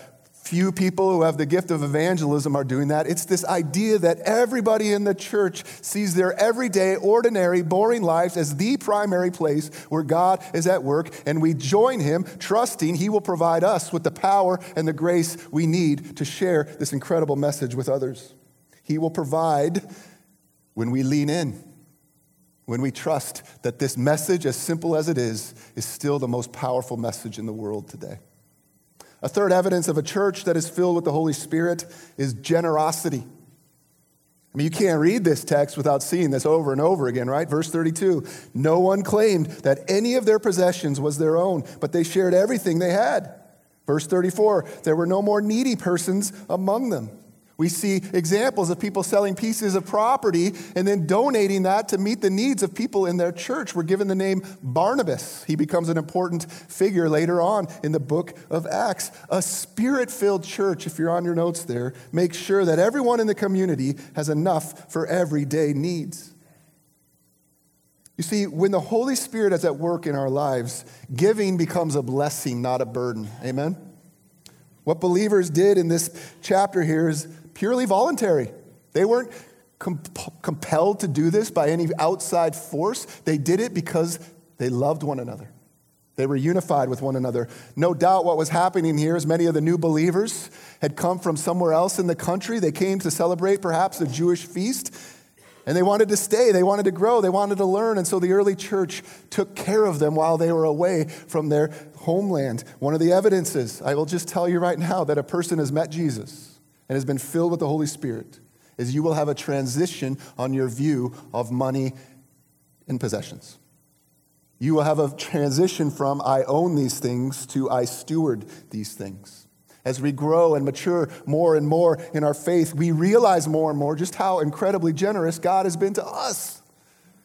Few 0.42 0.72
people 0.72 1.12
who 1.12 1.22
have 1.22 1.36
the 1.36 1.46
gift 1.46 1.70
of 1.70 1.82
evangelism 1.82 2.56
are 2.56 2.64
doing 2.64 2.88
that. 2.88 3.06
It's 3.06 3.24
this 3.24 3.44
idea 3.44 3.98
that 3.98 4.20
everybody 4.20 4.92
in 4.92 5.04
the 5.04 5.14
church 5.14 5.64
sees 5.80 6.14
their 6.14 6.32
everyday, 6.32 6.96
ordinary, 6.96 7.62
boring 7.62 8.02
lives 8.02 8.36
as 8.36 8.56
the 8.56 8.76
primary 8.78 9.30
place 9.30 9.68
where 9.90 10.02
God 10.02 10.42
is 10.52 10.66
at 10.66 10.82
work, 10.82 11.10
and 11.24 11.40
we 11.40 11.54
join 11.54 12.00
Him, 12.00 12.24
trusting 12.38 12.96
He 12.96 13.08
will 13.08 13.20
provide 13.20 13.62
us 13.62 13.92
with 13.92 14.02
the 14.02 14.10
power 14.10 14.58
and 14.74 14.88
the 14.88 14.92
grace 14.92 15.36
we 15.52 15.66
need 15.66 16.16
to 16.16 16.24
share 16.24 16.64
this 16.80 16.92
incredible 16.92 17.36
message 17.36 17.76
with 17.76 17.88
others. 17.88 18.34
He 18.82 18.98
will 18.98 19.10
provide 19.10 19.82
when 20.74 20.90
we 20.90 21.04
lean 21.04 21.30
in, 21.30 21.62
when 22.64 22.80
we 22.80 22.90
trust 22.90 23.42
that 23.62 23.78
this 23.78 23.96
message, 23.96 24.46
as 24.46 24.56
simple 24.56 24.96
as 24.96 25.08
it 25.08 25.18
is, 25.18 25.54
is 25.76 25.84
still 25.84 26.18
the 26.18 26.26
most 26.26 26.50
powerful 26.52 26.96
message 26.96 27.38
in 27.38 27.46
the 27.46 27.52
world 27.52 27.88
today. 27.88 28.18
A 29.22 29.28
third 29.28 29.52
evidence 29.52 29.88
of 29.88 29.98
a 29.98 30.02
church 30.02 30.44
that 30.44 30.56
is 30.56 30.68
filled 30.68 30.96
with 30.96 31.04
the 31.04 31.12
Holy 31.12 31.32
Spirit 31.32 31.84
is 32.16 32.32
generosity. 32.34 33.24
I 34.52 34.56
mean, 34.56 34.64
you 34.64 34.70
can't 34.70 35.00
read 35.00 35.22
this 35.22 35.44
text 35.44 35.76
without 35.76 36.02
seeing 36.02 36.30
this 36.30 36.44
over 36.44 36.72
and 36.72 36.80
over 36.80 37.06
again, 37.06 37.28
right? 37.28 37.48
Verse 37.48 37.70
32 37.70 38.26
No 38.52 38.80
one 38.80 39.02
claimed 39.02 39.46
that 39.62 39.78
any 39.88 40.16
of 40.16 40.24
their 40.24 40.40
possessions 40.40 41.00
was 41.00 41.18
their 41.18 41.36
own, 41.36 41.64
but 41.80 41.92
they 41.92 42.02
shared 42.02 42.34
everything 42.34 42.78
they 42.78 42.90
had. 42.90 43.32
Verse 43.86 44.06
34 44.06 44.64
There 44.82 44.96
were 44.96 45.06
no 45.06 45.22
more 45.22 45.40
needy 45.40 45.76
persons 45.76 46.32
among 46.48 46.90
them. 46.90 47.10
We 47.60 47.68
see 47.68 47.96
examples 48.14 48.70
of 48.70 48.80
people 48.80 49.02
selling 49.02 49.34
pieces 49.34 49.74
of 49.74 49.84
property 49.84 50.54
and 50.74 50.88
then 50.88 51.06
donating 51.06 51.64
that 51.64 51.88
to 51.88 51.98
meet 51.98 52.22
the 52.22 52.30
needs 52.30 52.62
of 52.62 52.74
people 52.74 53.04
in 53.04 53.18
their 53.18 53.32
church. 53.32 53.74
We're 53.74 53.82
given 53.82 54.08
the 54.08 54.14
name 54.14 54.42
Barnabas. 54.62 55.44
He 55.44 55.56
becomes 55.56 55.90
an 55.90 55.98
important 55.98 56.50
figure 56.50 57.06
later 57.10 57.42
on 57.42 57.68
in 57.84 57.92
the 57.92 58.00
book 58.00 58.32
of 58.48 58.66
Acts. 58.66 59.12
A 59.28 59.42
spirit 59.42 60.10
filled 60.10 60.42
church, 60.42 60.86
if 60.86 60.98
you're 60.98 61.10
on 61.10 61.22
your 61.22 61.34
notes 61.34 61.64
there, 61.64 61.92
makes 62.12 62.38
sure 62.38 62.64
that 62.64 62.78
everyone 62.78 63.20
in 63.20 63.26
the 63.26 63.34
community 63.34 63.94
has 64.16 64.30
enough 64.30 64.90
for 64.90 65.06
everyday 65.06 65.74
needs. 65.74 66.32
You 68.16 68.24
see, 68.24 68.46
when 68.46 68.70
the 68.70 68.80
Holy 68.80 69.16
Spirit 69.16 69.52
is 69.52 69.66
at 69.66 69.76
work 69.76 70.06
in 70.06 70.14
our 70.14 70.30
lives, 70.30 70.86
giving 71.14 71.58
becomes 71.58 71.94
a 71.94 72.00
blessing, 72.00 72.62
not 72.62 72.80
a 72.80 72.86
burden. 72.86 73.28
Amen? 73.44 73.76
What 74.84 74.98
believers 74.98 75.50
did 75.50 75.76
in 75.76 75.88
this 75.88 76.32
chapter 76.40 76.82
here 76.82 77.08
is 77.08 77.28
purely 77.54 77.86
voluntary. 77.86 78.52
They 78.92 79.04
weren't 79.04 79.30
comp- 79.78 80.42
compelled 80.42 81.00
to 81.00 81.08
do 81.08 81.30
this 81.30 81.50
by 81.50 81.70
any 81.70 81.88
outside 81.98 82.54
force. 82.54 83.04
They 83.24 83.38
did 83.38 83.60
it 83.60 83.74
because 83.74 84.18
they 84.58 84.68
loved 84.68 85.02
one 85.02 85.18
another. 85.18 85.50
They 86.16 86.26
were 86.26 86.36
unified 86.36 86.90
with 86.90 87.00
one 87.00 87.16
another. 87.16 87.48
No 87.76 87.94
doubt 87.94 88.26
what 88.26 88.36
was 88.36 88.50
happening 88.50 88.98
here 88.98 89.16
is 89.16 89.26
many 89.26 89.46
of 89.46 89.54
the 89.54 89.62
new 89.62 89.78
believers 89.78 90.50
had 90.82 90.94
come 90.94 91.18
from 91.18 91.36
somewhere 91.36 91.72
else 91.72 91.98
in 91.98 92.08
the 92.08 92.14
country. 92.14 92.58
They 92.58 92.72
came 92.72 92.98
to 92.98 93.10
celebrate 93.10 93.62
perhaps 93.62 94.02
a 94.02 94.06
Jewish 94.06 94.44
feast, 94.44 94.94
and 95.64 95.74
they 95.74 95.82
wanted 95.82 96.10
to 96.10 96.18
stay. 96.18 96.52
They 96.52 96.62
wanted 96.62 96.82
to 96.84 96.90
grow. 96.90 97.22
They 97.22 97.30
wanted 97.30 97.56
to 97.56 97.64
learn. 97.64 97.96
And 97.96 98.06
so 98.06 98.18
the 98.18 98.32
early 98.32 98.54
church 98.54 99.02
took 99.30 99.54
care 99.56 99.86
of 99.86 99.98
them 99.98 100.14
while 100.14 100.36
they 100.36 100.52
were 100.52 100.64
away 100.64 101.04
from 101.04 101.48
their 101.48 101.70
homeland. 101.96 102.64
One 102.80 102.92
of 102.92 103.00
the 103.00 103.12
evidences, 103.12 103.80
I 103.80 103.94
will 103.94 104.06
just 104.06 104.28
tell 104.28 104.46
you 104.46 104.58
right 104.58 104.78
now, 104.78 105.04
that 105.04 105.16
a 105.16 105.22
person 105.22 105.58
has 105.58 105.72
met 105.72 105.90
Jesus 105.90 106.49
and 106.90 106.96
has 106.96 107.04
been 107.04 107.18
filled 107.18 107.52
with 107.52 107.60
the 107.60 107.68
Holy 107.68 107.86
Spirit 107.86 108.40
is 108.76 108.92
you 108.92 109.04
will 109.04 109.14
have 109.14 109.28
a 109.28 109.34
transition 109.34 110.18
on 110.36 110.52
your 110.52 110.66
view 110.66 111.14
of 111.32 111.52
money 111.52 111.92
and 112.88 112.98
possessions. 112.98 113.60
You 114.58 114.74
will 114.74 114.82
have 114.82 114.98
a 114.98 115.14
transition 115.14 115.92
from 115.92 116.20
I 116.20 116.42
own 116.42 116.74
these 116.74 116.98
things 116.98 117.46
to 117.46 117.70
I 117.70 117.84
steward 117.84 118.44
these 118.70 118.94
things. 118.94 119.46
As 119.84 120.00
we 120.00 120.10
grow 120.10 120.56
and 120.56 120.64
mature 120.64 121.08
more 121.26 121.54
and 121.54 121.68
more 121.68 122.02
in 122.12 122.24
our 122.24 122.34
faith, 122.34 122.74
we 122.74 122.90
realize 122.90 123.46
more 123.46 123.70
and 123.70 123.78
more 123.78 123.94
just 123.94 124.16
how 124.16 124.40
incredibly 124.40 124.92
generous 124.92 125.38
God 125.38 125.66
has 125.66 125.76
been 125.76 125.94
to 125.94 126.04
us. 126.04 126.59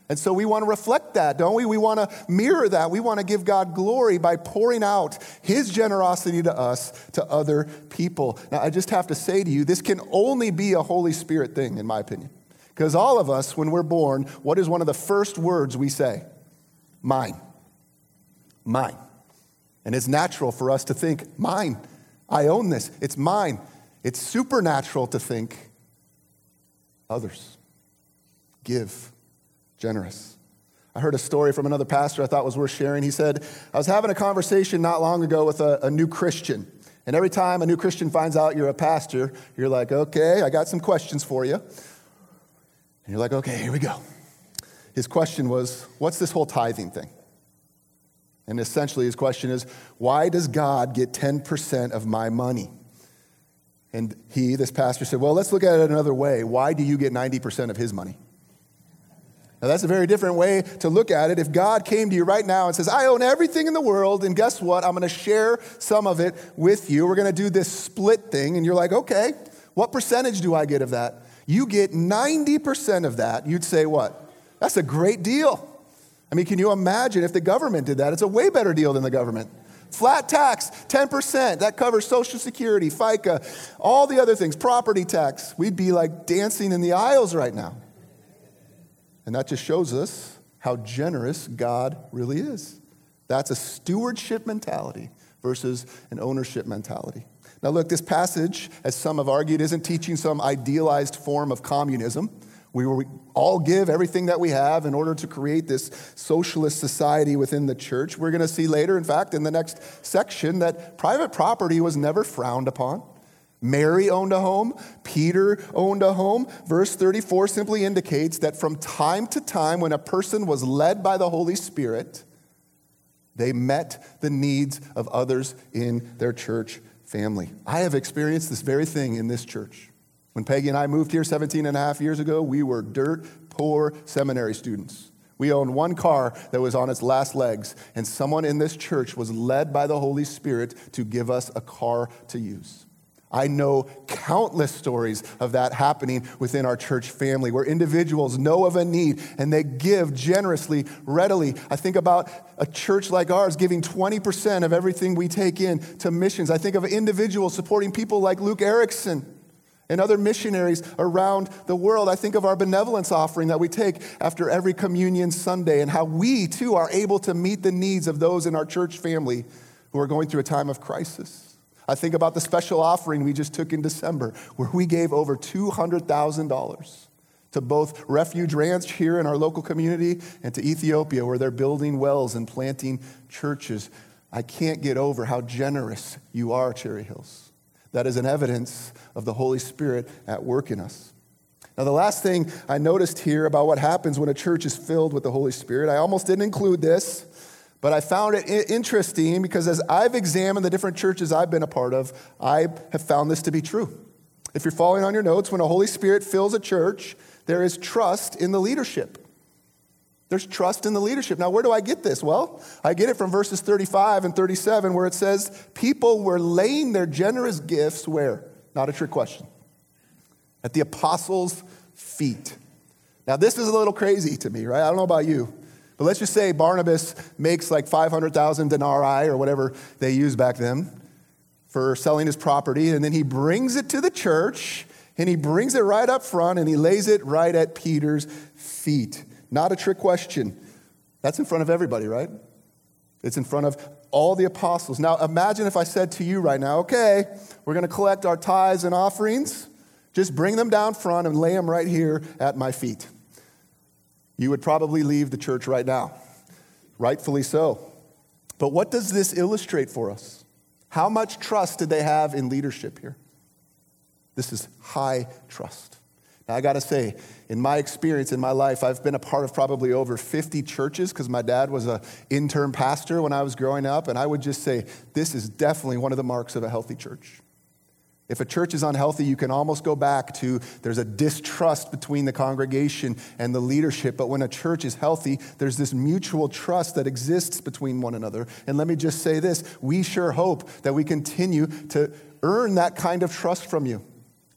And 0.07 0.19
so 0.19 0.33
we 0.33 0.45
want 0.45 0.63
to 0.63 0.69
reflect 0.69 1.15
that, 1.15 1.38
don't 1.38 1.55
we? 1.55 1.65
We 1.65 1.77
want 1.77 2.00
to 2.00 2.31
mirror 2.31 2.69
that. 2.69 2.91
We 2.91 3.00
want 3.00 3.19
to 3.19 3.25
give 3.25 3.43
God 3.43 3.74
glory 3.74 4.19
by 4.19 4.35
pouring 4.35 4.83
out 4.83 5.17
His 5.41 5.69
generosity 5.71 6.43
to 6.43 6.55
us 6.55 6.91
to 7.13 7.25
other 7.25 7.67
people. 7.89 8.39
Now, 8.51 8.62
I 8.62 8.69
just 8.69 8.91
have 8.91 9.07
to 9.07 9.15
say 9.15 9.43
to 9.43 9.50
you, 9.50 9.65
this 9.65 9.81
can 9.81 10.00
only 10.12 10.51
be 10.51 10.74
a 10.74 10.83
Holy 10.83 11.12
Spirit 11.12 11.55
thing, 11.55 11.79
in 11.79 11.88
my 11.88 12.00
opinion. 12.00 12.29
Because 12.69 12.93
all 12.93 13.19
of 13.19 13.29
us, 13.29 13.57
when 13.57 13.71
we're 13.71 13.83
born, 13.83 14.24
what 14.43 14.59
is 14.59 14.69
one 14.69 14.81
of 14.81 14.88
the 14.88 14.93
first 14.93 15.39
words 15.39 15.75
we 15.75 15.89
say? 15.89 16.24
Mine. 17.01 17.39
Mine. 18.63 18.97
And 19.85 19.95
it's 19.95 20.07
natural 20.07 20.51
for 20.51 20.69
us 20.69 20.83
to 20.85 20.93
think, 20.93 21.39
mine. 21.39 21.77
I 22.29 22.47
own 22.47 22.69
this. 22.69 22.91
It's 23.01 23.17
mine. 23.17 23.59
It's 24.03 24.19
supernatural 24.19 25.07
to 25.07 25.19
think, 25.19 25.71
others. 27.09 27.57
Give 28.63 29.12
generous. 29.77 30.38
I 30.96 31.01
heard 31.01 31.13
a 31.13 31.20
story 31.20 31.51
from 31.51 31.65
another 31.65 31.84
pastor 31.84 32.24
I 32.24 32.27
thought 32.27 32.46
was 32.46 32.58
worth 32.58 32.72
sharing. 32.72 33.03
He 33.03 33.12
said, 33.12 33.46
I 33.74 33.77
was 33.77 33.88
having 33.88 34.10
a 34.10 34.15
conversation 34.15 34.82
not 34.82 35.01
long 35.01 35.24
ago 35.24 35.46
with 35.46 35.60
a, 35.60 35.79
a 35.84 35.91
new 35.91 36.08
Christian. 36.08 36.72
And 37.05 37.15
every 37.15 37.29
time 37.29 37.62
a 37.62 37.65
new 37.65 37.77
Christian 37.77 38.10
finds 38.10 38.38
out 38.38 38.55
you're 38.55 38.70
a 38.70 38.74
pastor, 38.74 39.34
you're 39.58 39.70
like, 39.70 39.91
okay, 39.91 40.41
I 40.41 40.50
got 40.50 40.67
some 40.67 40.79
questions 40.79 41.24
for 41.24 41.44
you. 41.44 41.55
And 41.55 41.63
you're 43.10 43.20
like, 43.20 43.34
okay, 43.34 43.58
here 43.58 43.72
we 43.72 43.79
go. 43.79 44.00
His 44.96 45.05
question 45.05 45.50
was, 45.50 45.86
what's 46.00 46.17
this 46.17 46.32
whole 46.32 46.46
tithing 46.46 46.91
thing? 46.91 47.10
And 48.48 48.60
essentially, 48.60 49.05
his 49.05 49.15
question 49.15 49.51
is, 49.51 49.65
why 49.98 50.29
does 50.29 50.48
God 50.48 50.94
get 50.94 51.12
10% 51.12 51.91
of 51.91 52.05
my 52.05 52.29
money? 52.29 52.72
And 53.91 54.15
he, 54.32 54.55
this 54.55 54.72
pastor, 54.72 55.03
said, 55.03 55.20
well, 55.20 55.34
let's 55.34 55.51
look 55.51 55.63
at 55.63 55.79
it 55.79 55.89
another 55.89 56.13
way. 56.13 56.44
Why 56.44 56.74
do 56.74 56.84
you 56.84 56.98
get 56.98 57.12
90% 57.12 57.70
of 57.70 57.77
his 57.77 57.91
money? 57.91 58.17
Now, 59.65 59.69
that's 59.69 59.84
a 59.84 59.88
very 59.88 60.05
different 60.05 60.36
way 60.36 60.62
to 60.81 60.89
look 60.89 61.10
at 61.10 61.31
it. 61.31 61.39
If 61.39 61.51
God 61.51 61.86
came 61.86 62.12
to 62.12 62.15
you 62.15 62.24
right 62.24 62.45
now 62.45 62.67
and 62.67 62.75
says, 62.75 62.88
I 62.88 63.07
own 63.07 63.24
everything 63.24 63.65
in 63.65 63.74
the 63.74 63.81
world, 63.81 64.24
and 64.24 64.36
guess 64.36 64.62
what? 64.62 64.86
I'm 64.86 64.91
going 64.91 65.01
to 65.01 65.10
share 65.10 65.57
some 65.79 66.05
of 66.05 66.19
it 66.19 66.36
with 66.55 66.91
you. 66.91 67.07
We're 67.07 67.15
going 67.15 67.25
to 67.25 67.34
do 67.34 67.50
this 67.50 67.67
split 67.67 68.29
thing. 68.29 68.57
And 68.57 68.63
you're 68.63 68.75
like, 68.75 68.91
okay, 68.91 69.34
what 69.74 69.91
percentage 69.91 70.41
do 70.41 70.53
I 70.53 70.67
get 70.67 70.84
of 70.84 70.91
that? 70.91 71.24
You 71.48 71.65
get 71.65 71.93
90% 71.93 73.07
of 73.07 73.17
that. 73.17 73.48
You'd 73.48 73.63
say, 73.63 73.88
what? 73.88 74.31
That's 74.60 74.77
a 74.77 74.84
great 74.84 75.24
deal. 75.24 75.67
I 76.31 76.36
mean, 76.36 76.45
can 76.45 76.60
you 76.60 76.72
imagine 76.72 77.24
if 77.24 77.34
the 77.34 77.41
government 77.41 77.88
did 77.88 77.98
that? 77.98 78.13
It's 78.13 78.22
a 78.22 78.27
way 78.27 78.51
better 78.51 78.72
deal 78.72 78.93
than 78.93 79.01
the 79.01 79.10
government. 79.10 79.50
Flat 79.89 80.29
tax, 80.29 80.69
10%. 80.89 81.57
That 81.57 81.75
covers 81.75 82.05
Social 82.05 82.38
Security, 82.38 82.91
FICA, 82.91 83.75
all 83.79 84.05
the 84.05 84.19
other 84.19 84.36
things, 84.36 84.55
property 84.55 85.05
tax. 85.05 85.55
We'd 85.57 85.75
be 85.75 85.91
like 85.91 86.27
dancing 86.27 86.72
in 86.72 86.81
the 86.81 86.93
aisles 86.93 87.34
right 87.34 87.55
now. 87.55 87.77
And 89.25 89.34
that 89.36 89.48
just 89.48 89.63
shows 89.63 89.94
us 89.94 90.39
how 90.60 90.77
generous 90.77 91.48
God 91.48 91.98
really 92.12 92.39
is. 92.39 92.79
That's 93.27 93.51
a 93.51 93.55
stewardship 93.55 94.46
mentality 94.46 95.10
versus 95.41 95.86
an 96.12 96.20
ownership 96.20 96.65
mentality. 96.65 97.25
Now, 97.63 97.70
look, 97.70 97.89
this 97.89 98.01
passage, 98.01 98.70
as 98.84 98.96
some 98.96 99.17
have 99.17 99.29
argued, 99.29 99.62
isn't 99.62 99.82
teaching 99.82 100.15
some 100.15 100.41
idealized 100.41 101.15
form 101.15 101.51
of 101.51 101.63
communism. 101.63 102.29
We 102.74 102.86
all 103.34 103.60
give 103.60 103.89
everything 103.89 104.25
that 104.25 104.39
we 104.39 104.50
have 104.50 104.86
in 104.86 104.94
order 104.94 105.15
to 105.15 105.27
create 105.27 105.67
this 105.67 105.89
socialist 106.15 106.79
society 106.79 107.38
within 107.38 107.67
the 107.67 107.75
church. 107.75 108.17
We're 108.17 108.32
going 108.32 108.41
to 108.41 108.48
see 108.48 108.67
later, 108.67 108.98
in 108.98 109.03
fact, 109.05 109.34
in 109.34 109.44
the 109.44 109.51
next 109.51 110.05
section, 110.05 110.60
that 110.60 110.98
private 110.98 111.32
property 111.32 111.79
was 111.79 111.96
never 111.96 112.24
frowned 112.24 112.67
upon. 112.67 113.01
Mary 113.62 114.09
owned 114.09 114.33
a 114.33 114.39
home, 114.39 114.74
Peter 115.03 115.63
owned 115.74 116.03
a 116.03 116.13
home. 116.13 116.47
Verse 116.67 116.95
34 116.95 117.47
simply 117.47 117.83
indicates 117.83 118.39
that 118.39 118.55
from 118.55 118.75
time 118.75 119.27
to 119.27 119.41
time, 119.41 119.79
when 119.79 119.91
a 119.91 119.97
person 119.97 120.45
was 120.45 120.63
led 120.63 121.01
by 121.01 121.17
the 121.17 121.29
Holy 121.29 121.55
Spirit, 121.55 122.24
they 123.35 123.53
met 123.53 124.21
the 124.21 124.29
needs 124.29 124.81
of 124.95 125.07
others 125.09 125.55
in 125.74 126.17
their 126.17 126.33
church 126.33 126.79
family. 127.03 127.51
I 127.65 127.79
have 127.79 127.95
experienced 127.95 128.50
this 128.50 128.62
very 128.62 128.85
thing 128.85 129.15
in 129.15 129.27
this 129.27 129.45
church. 129.45 129.89
When 130.33 130.45
Peggy 130.45 130.69
and 130.69 130.77
I 130.77 130.88
moved 130.88 131.12
here 131.12 131.24
17 131.24 131.65
and 131.65 131.77
a 131.77 131.79
half 131.79 132.01
years 132.01 132.19
ago, 132.19 132.41
we 132.41 132.62
were 132.62 132.81
dirt 132.81 133.25
poor 133.50 133.93
seminary 134.05 134.53
students. 134.53 135.12
We 135.38 135.51
owned 135.51 135.74
one 135.74 135.95
car 135.95 136.33
that 136.51 136.62
was 136.62 136.75
on 136.75 136.89
its 136.89 137.01
last 137.01 137.35
legs, 137.35 137.75
and 137.93 138.07
someone 138.07 138.45
in 138.45 138.57
this 138.57 138.75
church 138.75 139.17
was 139.17 139.31
led 139.31 139.74
by 139.74 139.88
the 139.88 140.00
Holy 140.00 140.24
Spirit 140.24 140.75
to 140.93 141.03
give 141.03 141.29
us 141.29 141.51
a 141.55 141.62
car 141.62 142.09
to 142.29 142.39
use. 142.39 142.85
I 143.32 143.48
know 143.48 143.84
countless 144.08 144.72
stories 144.72 145.24
of 145.39 145.53
that 145.53 145.74
happening 145.74 146.27
within 146.39 146.65
our 146.65 146.77
church 146.77 147.10
family 147.10 147.51
where 147.51 147.65
individuals 147.65 148.38
know 148.38 148.65
of 148.65 148.75
a 148.75 148.86
need 148.86 149.22
and 149.38 149.51
they 149.51 149.63
give 149.63 150.13
generously, 150.13 150.86
readily. 151.05 151.55
I 151.70 151.75
think 151.75 151.96
about 151.96 152.29
a 152.58 152.65
church 152.65 153.10
like 153.10 153.32
ours 153.32 153.55
giving 153.55 153.82
20% 153.82 154.63
of 154.63 154.72
everything 154.72 155.15
we 155.15 155.27
take 155.27 155.60
in 155.60 155.79
to 155.98 156.12
missions. 156.12 156.50
I 156.50 156.58
think 156.58 156.75
of 156.75 156.86
individuals 156.86 157.53
supporting 157.53 157.91
people 157.91 158.22
like 158.22 158.39
Luke 158.39 158.62
Erickson 158.62 159.25
and 159.89 160.00
other 160.01 160.17
missionaries 160.17 160.82
around 160.98 161.50
the 161.67 161.75
world. 161.75 162.10
I 162.10 162.15
think 162.15 162.36
of 162.36 162.46
our 162.46 162.55
benevolence 162.55 163.12
offering 163.12 163.50
that 163.50 163.60
we 163.60 163.70
take 163.70 164.01
after 164.20 164.50
every 164.50 164.74
communion 164.74 165.32
Sunday 165.32 165.82
and 165.82 165.91
how 165.91 166.05
we 166.05 166.48
too 166.48 166.75
are 166.75 166.89
able 166.91 167.20
to 167.20 167.34
meet 167.34 167.63
the 167.63 167.72
needs 167.72 168.08
of 168.08 168.20
those 168.20 168.46
in 168.46 168.55
our 168.55 168.65
church 168.65 168.98
family 168.98 169.46
who 169.91 170.00
are 170.00 170.08
going 170.08 170.27
through 170.27 170.41
a 170.41 170.44
time 170.44 170.70
of 170.70 170.79
crisis. 170.79 171.54
I 171.88 171.96
think 171.96 172.15
about 172.15 172.34
the 172.34 172.42
special 172.42 172.82
offering 172.82 173.24
we 173.24 173.34
just 173.34 173.54
took 173.54 173.74
in 173.74 173.82
December, 173.82 174.34
where 174.56 174.70
we 174.74 174.86
gave 174.86 175.13
over 175.13 175.36
$200,000 175.38 177.08
to 177.51 177.62
both 177.62 178.04
Refuge 178.08 178.54
Ranch 178.54 178.92
here 178.92 179.20
in 179.20 179.25
our 179.25 179.38
local 179.38 179.63
community 179.63 180.22
and 180.44 180.54
to 180.56 180.62
Ethiopia, 180.62 181.25
where 181.25 181.38
they're 181.38 181.51
building 181.51 182.00
wells 182.00 182.36
and 182.36 182.48
planting 182.48 183.00
churches. 183.30 183.89
I 184.32 184.42
can't 184.42 184.82
get 184.82 184.98
over 184.98 185.25
how 185.25 185.42
generous 185.42 186.18
you 186.34 186.51
are, 186.51 186.74
Cherry 186.74 187.04
Hills. 187.04 187.51
That 187.94 188.08
is 188.08 188.18
an 188.18 188.25
evidence 188.25 188.92
of 189.15 189.24
the 189.24 189.34
Holy 189.34 189.60
Spirit 189.60 190.10
at 190.27 190.44
work 190.44 190.70
in 190.72 190.82
us. 190.82 191.13
Now, 191.77 191.84
the 191.84 191.92
last 191.92 192.24
thing 192.24 192.51
I 192.68 192.77
noticed 192.77 193.20
here 193.20 193.46
about 193.46 193.68
what 193.68 193.80
happens 193.80 194.20
when 194.20 194.30
a 194.30 194.34
church 194.34 194.65
is 194.65 194.75
filled 194.75 195.13
with 195.13 195.24
the 195.24 195.32
Holy 195.32 195.51
Spirit, 195.51 195.89
I 195.89 195.98
almost 195.98 196.27
didn't 196.27 196.44
include 196.44 196.82
this, 196.82 197.25
but 197.82 197.94
I 197.94 198.00
found 198.00 198.36
it 198.36 198.70
interesting 198.70 199.41
because 199.41 199.67
as 199.67 199.82
I've 199.89 200.15
examined 200.15 200.65
the 200.65 200.70
different 200.70 200.98
churches 200.98 201.32
I've 201.32 201.51
been 201.51 201.63
a 201.63 201.67
part 201.67 201.94
of, 201.94 202.13
I 202.39 202.67
have 202.91 203.01
found 203.01 203.29
this 203.29 203.44
to 203.44 203.51
be 203.51 203.62
true. 203.62 204.05
If 204.53 204.63
you're 204.63 204.72
following 204.72 205.03
on 205.03 205.13
your 205.13 205.24
notes, 205.24 205.51
when 205.51 205.62
a 205.62 205.67
Holy 205.67 205.86
Spirit 205.86 206.24
fills 206.24 206.53
a 206.53 206.60
church, 206.60 207.15
there 207.46 207.62
is 207.63 207.77
trust 207.77 208.41
in 208.41 208.51
the 208.51 208.60
leadership. 208.60 209.25
There's 210.29 210.48
trust 210.48 210.86
in 210.86 210.94
the 210.94 211.01
leadership. 211.01 211.38
Now, 211.38 211.50
where 211.50 211.62
do 211.62 211.72
I 211.72 211.82
get 211.82 212.01
this? 212.01 212.24
Well, 212.24 212.62
I 212.84 212.94
get 212.94 213.10
it 213.10 213.17
from 213.17 213.29
verses 213.29 213.62
35 213.62 214.25
and 214.25 214.36
37, 214.36 214.94
where 214.94 215.05
it 215.05 215.13
says, 215.13 215.67
People 215.75 216.24
were 216.24 216.39
laying 216.39 216.94
their 216.94 217.05
generous 217.05 217.60
gifts 217.60 218.08
where? 218.08 218.46
Not 218.74 218.89
a 218.89 218.94
trick 218.94 219.12
question. 219.12 219.46
At 220.63 220.74
the 220.74 220.79
apostles' 220.79 221.63
feet. 221.94 222.58
Now, 223.27 223.38
this 223.38 223.58
is 223.58 223.67
a 223.67 223.77
little 223.77 223.94
crazy 223.94 224.38
to 224.38 224.50
me, 224.50 224.65
right? 224.65 224.82
I 224.82 224.88
don't 224.88 224.96
know 224.96 225.03
about 225.03 225.25
you. 225.25 225.53
But 225.97 226.03
let's 226.05 226.19
just 226.19 226.33
say 226.33 226.51
Barnabas 226.51 227.15
makes 227.37 227.71
like 227.71 227.87
500,000 227.87 228.69
denarii 228.69 229.29
or 229.29 229.37
whatever 229.37 229.73
they 229.99 230.11
used 230.11 230.37
back 230.37 230.57
then 230.57 231.01
for 231.67 231.95
selling 231.95 232.25
his 232.25 232.35
property, 232.35 232.89
and 232.91 233.03
then 233.03 233.11
he 233.11 233.23
brings 233.23 233.75
it 233.75 233.89
to 233.89 234.01
the 234.01 234.09
church 234.09 234.85
and 235.17 235.29
he 235.29 235.35
brings 235.35 235.75
it 235.75 235.81
right 235.81 236.09
up 236.09 236.23
front 236.23 236.59
and 236.59 236.67
he 236.67 236.75
lays 236.75 237.07
it 237.07 237.25
right 237.25 237.53
at 237.55 237.75
Peter's 237.75 238.25
feet. 238.55 239.23
Not 239.51 239.71
a 239.71 239.75
trick 239.75 239.97
question. 239.97 240.59
That's 241.21 241.39
in 241.39 241.45
front 241.45 241.61
of 241.61 241.69
everybody, 241.69 242.07
right? 242.07 242.29
It's 243.23 243.37
in 243.37 243.43
front 243.43 243.65
of 243.65 243.77
all 244.11 244.35
the 244.35 244.45
apostles. 244.45 244.99
Now, 244.99 245.17
imagine 245.17 245.65
if 245.67 245.77
I 245.77 245.83
said 245.83 246.11
to 246.13 246.23
you 246.23 246.39
right 246.39 246.59
now, 246.59 246.79
okay, 246.79 247.25
we're 247.63 247.73
going 247.73 247.87
to 247.87 247.93
collect 247.93 248.25
our 248.25 248.37
tithes 248.37 248.83
and 248.83 248.93
offerings. 248.93 249.67
Just 250.13 250.35
bring 250.35 250.55
them 250.57 250.69
down 250.69 250.93
front 250.93 251.27
and 251.27 251.35
lay 251.35 251.53
them 251.53 251.69
right 251.69 251.87
here 251.87 252.23
at 252.39 252.55
my 252.57 252.71
feet 252.71 253.07
you 254.38 254.50
would 254.50 254.62
probably 254.62 255.04
leave 255.04 255.32
the 255.32 255.38
church 255.38 255.68
right 255.68 255.86
now. 255.86 256.13
Rightfully 256.98 257.44
so. 257.44 257.92
But 258.58 258.70
what 258.70 258.92
does 258.92 259.12
this 259.12 259.38
illustrate 259.38 259.89
for 259.89 260.12
us? 260.12 260.46
How 260.89 261.10
much 261.10 261.39
trust 261.39 261.80
did 261.80 261.89
they 261.89 262.04
have 262.04 262.34
in 262.34 262.50
leadership 262.50 263.00
here? 263.00 263.18
This 264.36 264.54
is 264.54 264.68
high 264.80 265.27
trust. 265.50 265.98
Now, 266.48 266.56
I 266.56 266.62
got 266.62 266.74
to 266.74 266.82
say, 266.82 267.15
in 267.50 267.60
my 267.60 267.77
experience 267.77 268.32
in 268.32 268.39
my 268.39 268.51
life, 268.51 268.84
I've 268.84 269.04
been 269.04 269.15
a 269.15 269.20
part 269.20 269.46
of 269.46 269.54
probably 269.54 269.94
over 269.94 270.15
50 270.15 270.62
churches 270.62 271.12
because 271.12 271.27
my 271.27 271.42
dad 271.42 271.72
was 271.72 271.88
an 271.88 272.01
intern 272.30 272.72
pastor 272.72 273.22
when 273.22 273.34
I 273.34 273.42
was 273.42 273.56
growing 273.56 273.86
up. 273.86 274.08
And 274.08 274.18
I 274.18 274.27
would 274.27 274.42
just 274.42 274.62
say, 274.62 274.86
this 275.13 275.34
is 275.34 275.50
definitely 275.50 275.98
one 275.98 276.12
of 276.12 276.18
the 276.18 276.24
marks 276.24 276.56
of 276.56 276.63
a 276.63 276.70
healthy 276.70 276.96
church. 276.96 277.42
If 278.27 278.39
a 278.39 278.46
church 278.46 278.74
is 278.74 278.82
unhealthy, 278.82 279.24
you 279.24 279.36
can 279.36 279.51
almost 279.51 279.84
go 279.84 279.96
back 279.96 280.34
to 280.36 280.60
there's 280.82 280.98
a 280.98 281.05
distrust 281.05 281.91
between 281.91 282.25
the 282.25 282.34
congregation 282.34 283.17
and 283.38 283.53
the 283.53 283.60
leadership. 283.60 284.17
But 284.17 284.27
when 284.29 284.41
a 284.41 284.48
church 284.48 284.84
is 284.84 284.96
healthy, 284.96 285.39
there's 285.60 285.77
this 285.77 285.94
mutual 285.94 286.50
trust 286.50 286.96
that 286.96 287.05
exists 287.05 287.62
between 287.62 288.01
one 288.01 288.15
another. 288.15 288.48
And 288.65 288.77
let 288.77 288.88
me 288.88 288.96
just 288.96 289.22
say 289.22 289.39
this 289.39 289.63
we 289.79 290.01
sure 290.01 290.32
hope 290.32 290.67
that 290.82 290.94
we 290.94 291.03
continue 291.03 291.67
to 291.89 292.12
earn 292.41 292.75
that 292.75 292.96
kind 292.96 293.22
of 293.22 293.32
trust 293.32 293.70
from 293.70 293.86
you. 293.86 294.03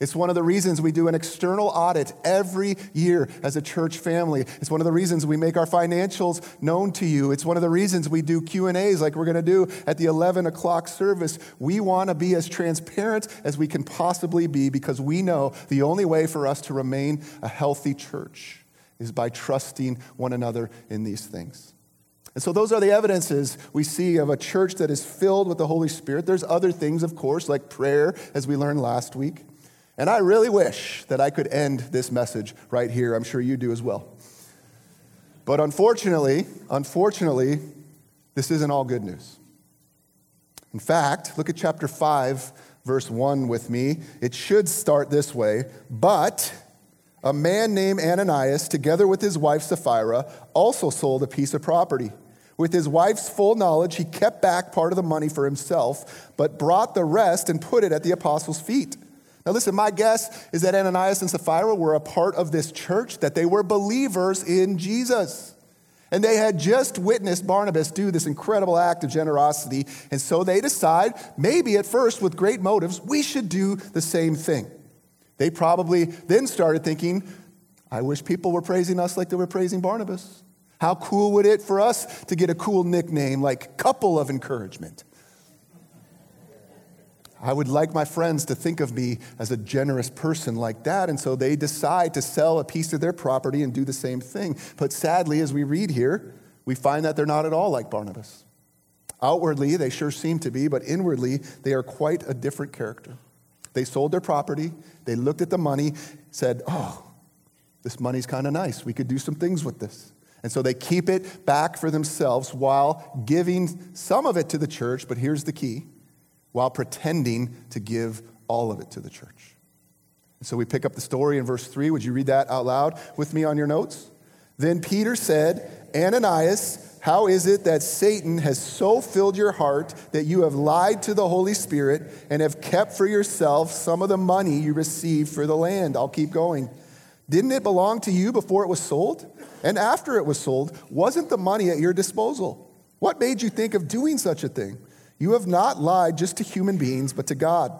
It's 0.00 0.14
one 0.14 0.28
of 0.28 0.36
the 0.36 0.44
reasons 0.44 0.80
we 0.80 0.92
do 0.92 1.08
an 1.08 1.16
external 1.16 1.68
audit 1.68 2.12
every 2.24 2.76
year 2.92 3.28
as 3.42 3.56
a 3.56 3.62
church 3.62 3.98
family. 3.98 4.42
It's 4.60 4.70
one 4.70 4.80
of 4.80 4.84
the 4.84 4.92
reasons 4.92 5.26
we 5.26 5.36
make 5.36 5.56
our 5.56 5.66
financials 5.66 6.40
known 6.62 6.92
to 6.92 7.06
you. 7.06 7.32
It's 7.32 7.44
one 7.44 7.56
of 7.56 7.62
the 7.62 7.70
reasons 7.70 8.08
we 8.08 8.22
do 8.22 8.40
Q&As 8.40 9.00
like 9.00 9.16
we're 9.16 9.24
going 9.24 9.34
to 9.34 9.42
do 9.42 9.66
at 9.88 9.98
the 9.98 10.04
11 10.04 10.46
o'clock 10.46 10.86
service. 10.86 11.40
We 11.58 11.80
want 11.80 12.10
to 12.10 12.14
be 12.14 12.36
as 12.36 12.48
transparent 12.48 13.26
as 13.42 13.58
we 13.58 13.66
can 13.66 13.82
possibly 13.82 14.46
be 14.46 14.68
because 14.68 15.00
we 15.00 15.20
know 15.20 15.52
the 15.68 15.82
only 15.82 16.04
way 16.04 16.28
for 16.28 16.46
us 16.46 16.60
to 16.62 16.74
remain 16.74 17.24
a 17.42 17.48
healthy 17.48 17.94
church 17.94 18.64
is 19.00 19.10
by 19.10 19.30
trusting 19.30 19.98
one 20.16 20.32
another 20.32 20.70
in 20.88 21.02
these 21.02 21.26
things. 21.26 21.74
And 22.34 22.42
so, 22.42 22.52
those 22.52 22.70
are 22.70 22.80
the 22.80 22.92
evidences 22.92 23.58
we 23.72 23.82
see 23.82 24.16
of 24.18 24.30
a 24.30 24.36
church 24.36 24.74
that 24.76 24.90
is 24.90 25.04
filled 25.04 25.48
with 25.48 25.58
the 25.58 25.66
Holy 25.66 25.88
Spirit. 25.88 26.24
There's 26.24 26.44
other 26.44 26.70
things, 26.70 27.02
of 27.02 27.16
course, 27.16 27.48
like 27.48 27.68
prayer, 27.68 28.14
as 28.32 28.46
we 28.46 28.54
learned 28.54 28.80
last 28.80 29.16
week. 29.16 29.44
And 29.98 30.08
I 30.08 30.18
really 30.18 30.48
wish 30.48 31.04
that 31.08 31.20
I 31.20 31.30
could 31.30 31.48
end 31.48 31.80
this 31.80 32.12
message 32.12 32.54
right 32.70 32.90
here. 32.90 33.14
I'm 33.14 33.24
sure 33.24 33.40
you 33.40 33.56
do 33.56 33.72
as 33.72 33.82
well. 33.82 34.08
But 35.44 35.60
unfortunately, 35.60 36.46
unfortunately, 36.70 37.58
this 38.34 38.52
isn't 38.52 38.70
all 38.70 38.84
good 38.84 39.02
news. 39.02 39.38
In 40.72 40.78
fact, 40.78 41.36
look 41.36 41.48
at 41.48 41.56
chapter 41.56 41.88
5, 41.88 42.52
verse 42.84 43.10
1 43.10 43.48
with 43.48 43.68
me. 43.70 43.98
It 44.20 44.34
should 44.34 44.68
start 44.68 45.10
this 45.10 45.34
way 45.34 45.64
But 45.90 46.54
a 47.24 47.32
man 47.32 47.74
named 47.74 47.98
Ananias, 48.00 48.68
together 48.68 49.08
with 49.08 49.20
his 49.20 49.36
wife 49.36 49.62
Sapphira, 49.62 50.30
also 50.54 50.90
sold 50.90 51.24
a 51.24 51.26
piece 51.26 51.54
of 51.54 51.62
property. 51.62 52.12
With 52.56 52.72
his 52.72 52.88
wife's 52.88 53.28
full 53.28 53.56
knowledge, 53.56 53.96
he 53.96 54.04
kept 54.04 54.42
back 54.42 54.72
part 54.72 54.92
of 54.92 54.96
the 54.96 55.02
money 55.02 55.28
for 55.28 55.44
himself, 55.44 56.30
but 56.36 56.58
brought 56.58 56.94
the 56.94 57.04
rest 57.04 57.48
and 57.48 57.60
put 57.60 57.82
it 57.82 57.90
at 57.90 58.04
the 58.04 58.12
apostles' 58.12 58.60
feet. 58.60 58.96
Now, 59.48 59.54
listen, 59.54 59.74
my 59.74 59.90
guess 59.90 60.46
is 60.52 60.60
that 60.60 60.74
Ananias 60.74 61.22
and 61.22 61.30
Sapphira 61.30 61.74
were 61.74 61.94
a 61.94 62.00
part 62.00 62.34
of 62.34 62.52
this 62.52 62.70
church, 62.70 63.20
that 63.20 63.34
they 63.34 63.46
were 63.46 63.62
believers 63.62 64.42
in 64.42 64.76
Jesus. 64.76 65.54
And 66.10 66.22
they 66.22 66.36
had 66.36 66.58
just 66.58 66.98
witnessed 66.98 67.46
Barnabas 67.46 67.90
do 67.90 68.10
this 68.10 68.26
incredible 68.26 68.76
act 68.76 69.04
of 69.04 69.10
generosity. 69.10 69.86
And 70.10 70.20
so 70.20 70.44
they 70.44 70.60
decide, 70.60 71.14
maybe 71.38 71.78
at 71.78 71.86
first 71.86 72.20
with 72.20 72.36
great 72.36 72.60
motives, 72.60 73.00
we 73.00 73.22
should 73.22 73.48
do 73.48 73.76
the 73.76 74.02
same 74.02 74.34
thing. 74.34 74.70
They 75.38 75.48
probably 75.48 76.04
then 76.04 76.46
started 76.46 76.84
thinking, 76.84 77.26
I 77.90 78.02
wish 78.02 78.22
people 78.22 78.52
were 78.52 78.60
praising 78.60 79.00
us 79.00 79.16
like 79.16 79.30
they 79.30 79.36
were 79.36 79.46
praising 79.46 79.80
Barnabas. 79.80 80.42
How 80.78 80.94
cool 80.94 81.32
would 81.32 81.46
it 81.46 81.62
for 81.62 81.80
us 81.80 82.22
to 82.24 82.36
get 82.36 82.50
a 82.50 82.54
cool 82.54 82.84
nickname 82.84 83.40
like 83.40 83.78
Couple 83.78 84.18
of 84.18 84.28
Encouragement? 84.28 85.04
I 87.40 87.52
would 87.52 87.68
like 87.68 87.94
my 87.94 88.04
friends 88.04 88.44
to 88.46 88.54
think 88.54 88.80
of 88.80 88.92
me 88.92 89.18
as 89.38 89.50
a 89.50 89.56
generous 89.56 90.10
person 90.10 90.56
like 90.56 90.84
that. 90.84 91.08
And 91.08 91.18
so 91.18 91.36
they 91.36 91.54
decide 91.56 92.14
to 92.14 92.22
sell 92.22 92.58
a 92.58 92.64
piece 92.64 92.92
of 92.92 93.00
their 93.00 93.12
property 93.12 93.62
and 93.62 93.72
do 93.72 93.84
the 93.84 93.92
same 93.92 94.20
thing. 94.20 94.58
But 94.76 94.92
sadly, 94.92 95.40
as 95.40 95.52
we 95.52 95.64
read 95.64 95.90
here, 95.90 96.34
we 96.64 96.74
find 96.74 97.04
that 97.04 97.16
they're 97.16 97.26
not 97.26 97.46
at 97.46 97.52
all 97.52 97.70
like 97.70 97.90
Barnabas. 97.90 98.44
Outwardly, 99.22 99.76
they 99.76 99.90
sure 99.90 100.10
seem 100.10 100.38
to 100.40 100.50
be, 100.50 100.68
but 100.68 100.82
inwardly, 100.84 101.38
they 101.62 101.72
are 101.72 101.82
quite 101.82 102.28
a 102.28 102.34
different 102.34 102.72
character. 102.72 103.16
They 103.72 103.84
sold 103.84 104.12
their 104.12 104.20
property, 104.20 104.72
they 105.04 105.14
looked 105.14 105.40
at 105.40 105.50
the 105.50 105.58
money, 105.58 105.92
said, 106.30 106.62
Oh, 106.66 107.04
this 107.82 108.00
money's 108.00 108.26
kind 108.26 108.46
of 108.46 108.52
nice. 108.52 108.84
We 108.84 108.92
could 108.92 109.08
do 109.08 109.18
some 109.18 109.34
things 109.34 109.64
with 109.64 109.78
this. 109.78 110.12
And 110.42 110.52
so 110.52 110.62
they 110.62 110.74
keep 110.74 111.08
it 111.08 111.44
back 111.46 111.76
for 111.76 111.90
themselves 111.90 112.54
while 112.54 113.22
giving 113.26 113.94
some 113.94 114.26
of 114.26 114.36
it 114.36 114.48
to 114.50 114.58
the 114.58 114.66
church. 114.66 115.08
But 115.08 115.18
here's 115.18 115.44
the 115.44 115.52
key 115.52 115.86
while 116.58 116.70
pretending 116.70 117.54
to 117.70 117.78
give 117.78 118.20
all 118.48 118.72
of 118.72 118.80
it 118.80 118.90
to 118.90 118.98
the 118.98 119.08
church. 119.08 119.54
so 120.42 120.56
we 120.56 120.64
pick 120.64 120.84
up 120.84 120.92
the 120.92 121.00
story 121.00 121.38
in 121.38 121.44
verse 121.44 121.68
3. 121.68 121.92
Would 121.92 122.02
you 122.02 122.12
read 122.12 122.26
that 122.26 122.50
out 122.50 122.66
loud 122.66 122.98
with 123.16 123.32
me 123.32 123.44
on 123.44 123.56
your 123.56 123.68
notes? 123.68 124.10
Then 124.56 124.80
Peter 124.80 125.14
said, 125.14 125.70
Ananias, 125.94 126.98
how 127.00 127.28
is 127.28 127.46
it 127.46 127.62
that 127.62 127.84
Satan 127.84 128.38
has 128.38 128.60
so 128.60 129.00
filled 129.00 129.36
your 129.36 129.52
heart 129.52 129.94
that 130.10 130.24
you 130.24 130.42
have 130.42 130.54
lied 130.54 131.00
to 131.04 131.14
the 131.14 131.28
Holy 131.28 131.54
Spirit 131.54 132.10
and 132.28 132.42
have 132.42 132.60
kept 132.60 132.92
for 132.92 133.06
yourself 133.06 133.70
some 133.70 134.02
of 134.02 134.08
the 134.08 134.18
money 134.18 134.58
you 134.58 134.72
received 134.72 135.32
for 135.32 135.46
the 135.46 135.56
land? 135.56 135.96
I'll 135.96 136.08
keep 136.08 136.30
going. 136.30 136.68
Didn't 137.30 137.52
it 137.52 137.62
belong 137.62 138.00
to 138.00 138.10
you 138.10 138.32
before 138.32 138.64
it 138.64 138.68
was 138.68 138.80
sold? 138.80 139.30
And 139.62 139.78
after 139.78 140.16
it 140.16 140.26
was 140.26 140.40
sold, 140.40 140.76
wasn't 140.90 141.30
the 141.30 141.38
money 141.38 141.70
at 141.70 141.78
your 141.78 141.92
disposal? 141.92 142.68
What 142.98 143.20
made 143.20 143.42
you 143.42 143.48
think 143.48 143.74
of 143.74 143.86
doing 143.86 144.18
such 144.18 144.42
a 144.42 144.48
thing? 144.48 144.78
You 145.18 145.32
have 145.32 145.46
not 145.46 145.80
lied 145.80 146.16
just 146.16 146.36
to 146.36 146.44
human 146.44 146.78
beings, 146.78 147.12
but 147.12 147.26
to 147.28 147.34
God. 147.34 147.72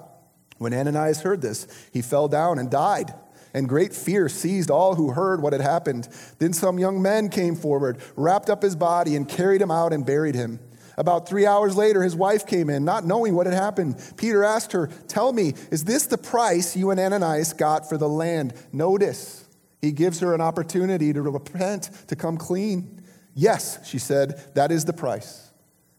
When 0.59 0.75
Ananias 0.75 1.23
heard 1.23 1.41
this, 1.41 1.67
he 1.93 2.03
fell 2.03 2.29
down 2.29 2.59
and 2.59 2.71
died. 2.71 3.15
And 3.55 3.69
great 3.69 3.95
fear 3.95 4.29
seized 4.29 4.71
all 4.71 4.95
who 4.95 5.11
heard 5.13 5.41
what 5.41 5.53
had 5.53 5.63
happened. 5.63 6.09
Then 6.39 6.53
some 6.53 6.79
young 6.79 7.01
men 7.01 7.29
came 7.29 7.57
forward, 7.57 7.99
wrapped 8.17 8.51
up 8.51 8.63
his 8.63 8.77
body, 8.77 9.17
and 9.17 9.29
carried 9.29 9.63
him 9.63 9.71
out 9.71 9.93
and 9.93 10.05
buried 10.05 10.35
him. 10.35 10.61
About 10.99 11.29
three 11.29 11.47
hours 11.47 11.77
later, 11.77 12.03
his 12.03 12.17
wife 12.17 12.45
came 12.45 12.69
in, 12.69 12.85
not 12.85 13.07
knowing 13.07 13.35
what 13.35 13.47
had 13.47 13.55
happened. 13.55 14.03
Peter 14.17 14.43
asked 14.43 14.73
her, 14.73 14.89
Tell 15.07 15.33
me, 15.33 15.55
is 15.71 15.85
this 15.85 16.07
the 16.07 16.19
price 16.19 16.77
you 16.77 16.91
and 16.91 16.99
Ananias 16.99 17.53
got 17.53 17.89
for 17.89 17.97
the 17.97 18.09
land? 18.09 18.53
Notice, 18.73 19.47
he 19.81 19.93
gives 19.93 20.19
her 20.21 20.35
an 20.35 20.41
opportunity 20.41 21.13
to 21.13 21.23
repent, 21.23 21.91
to 22.09 22.17
come 22.17 22.37
clean. 22.37 23.01
Yes, 23.35 23.79
she 23.89 23.99
said, 23.99 24.55
that 24.55 24.73
is 24.73 24.85
the 24.85 24.93
price. 24.93 25.48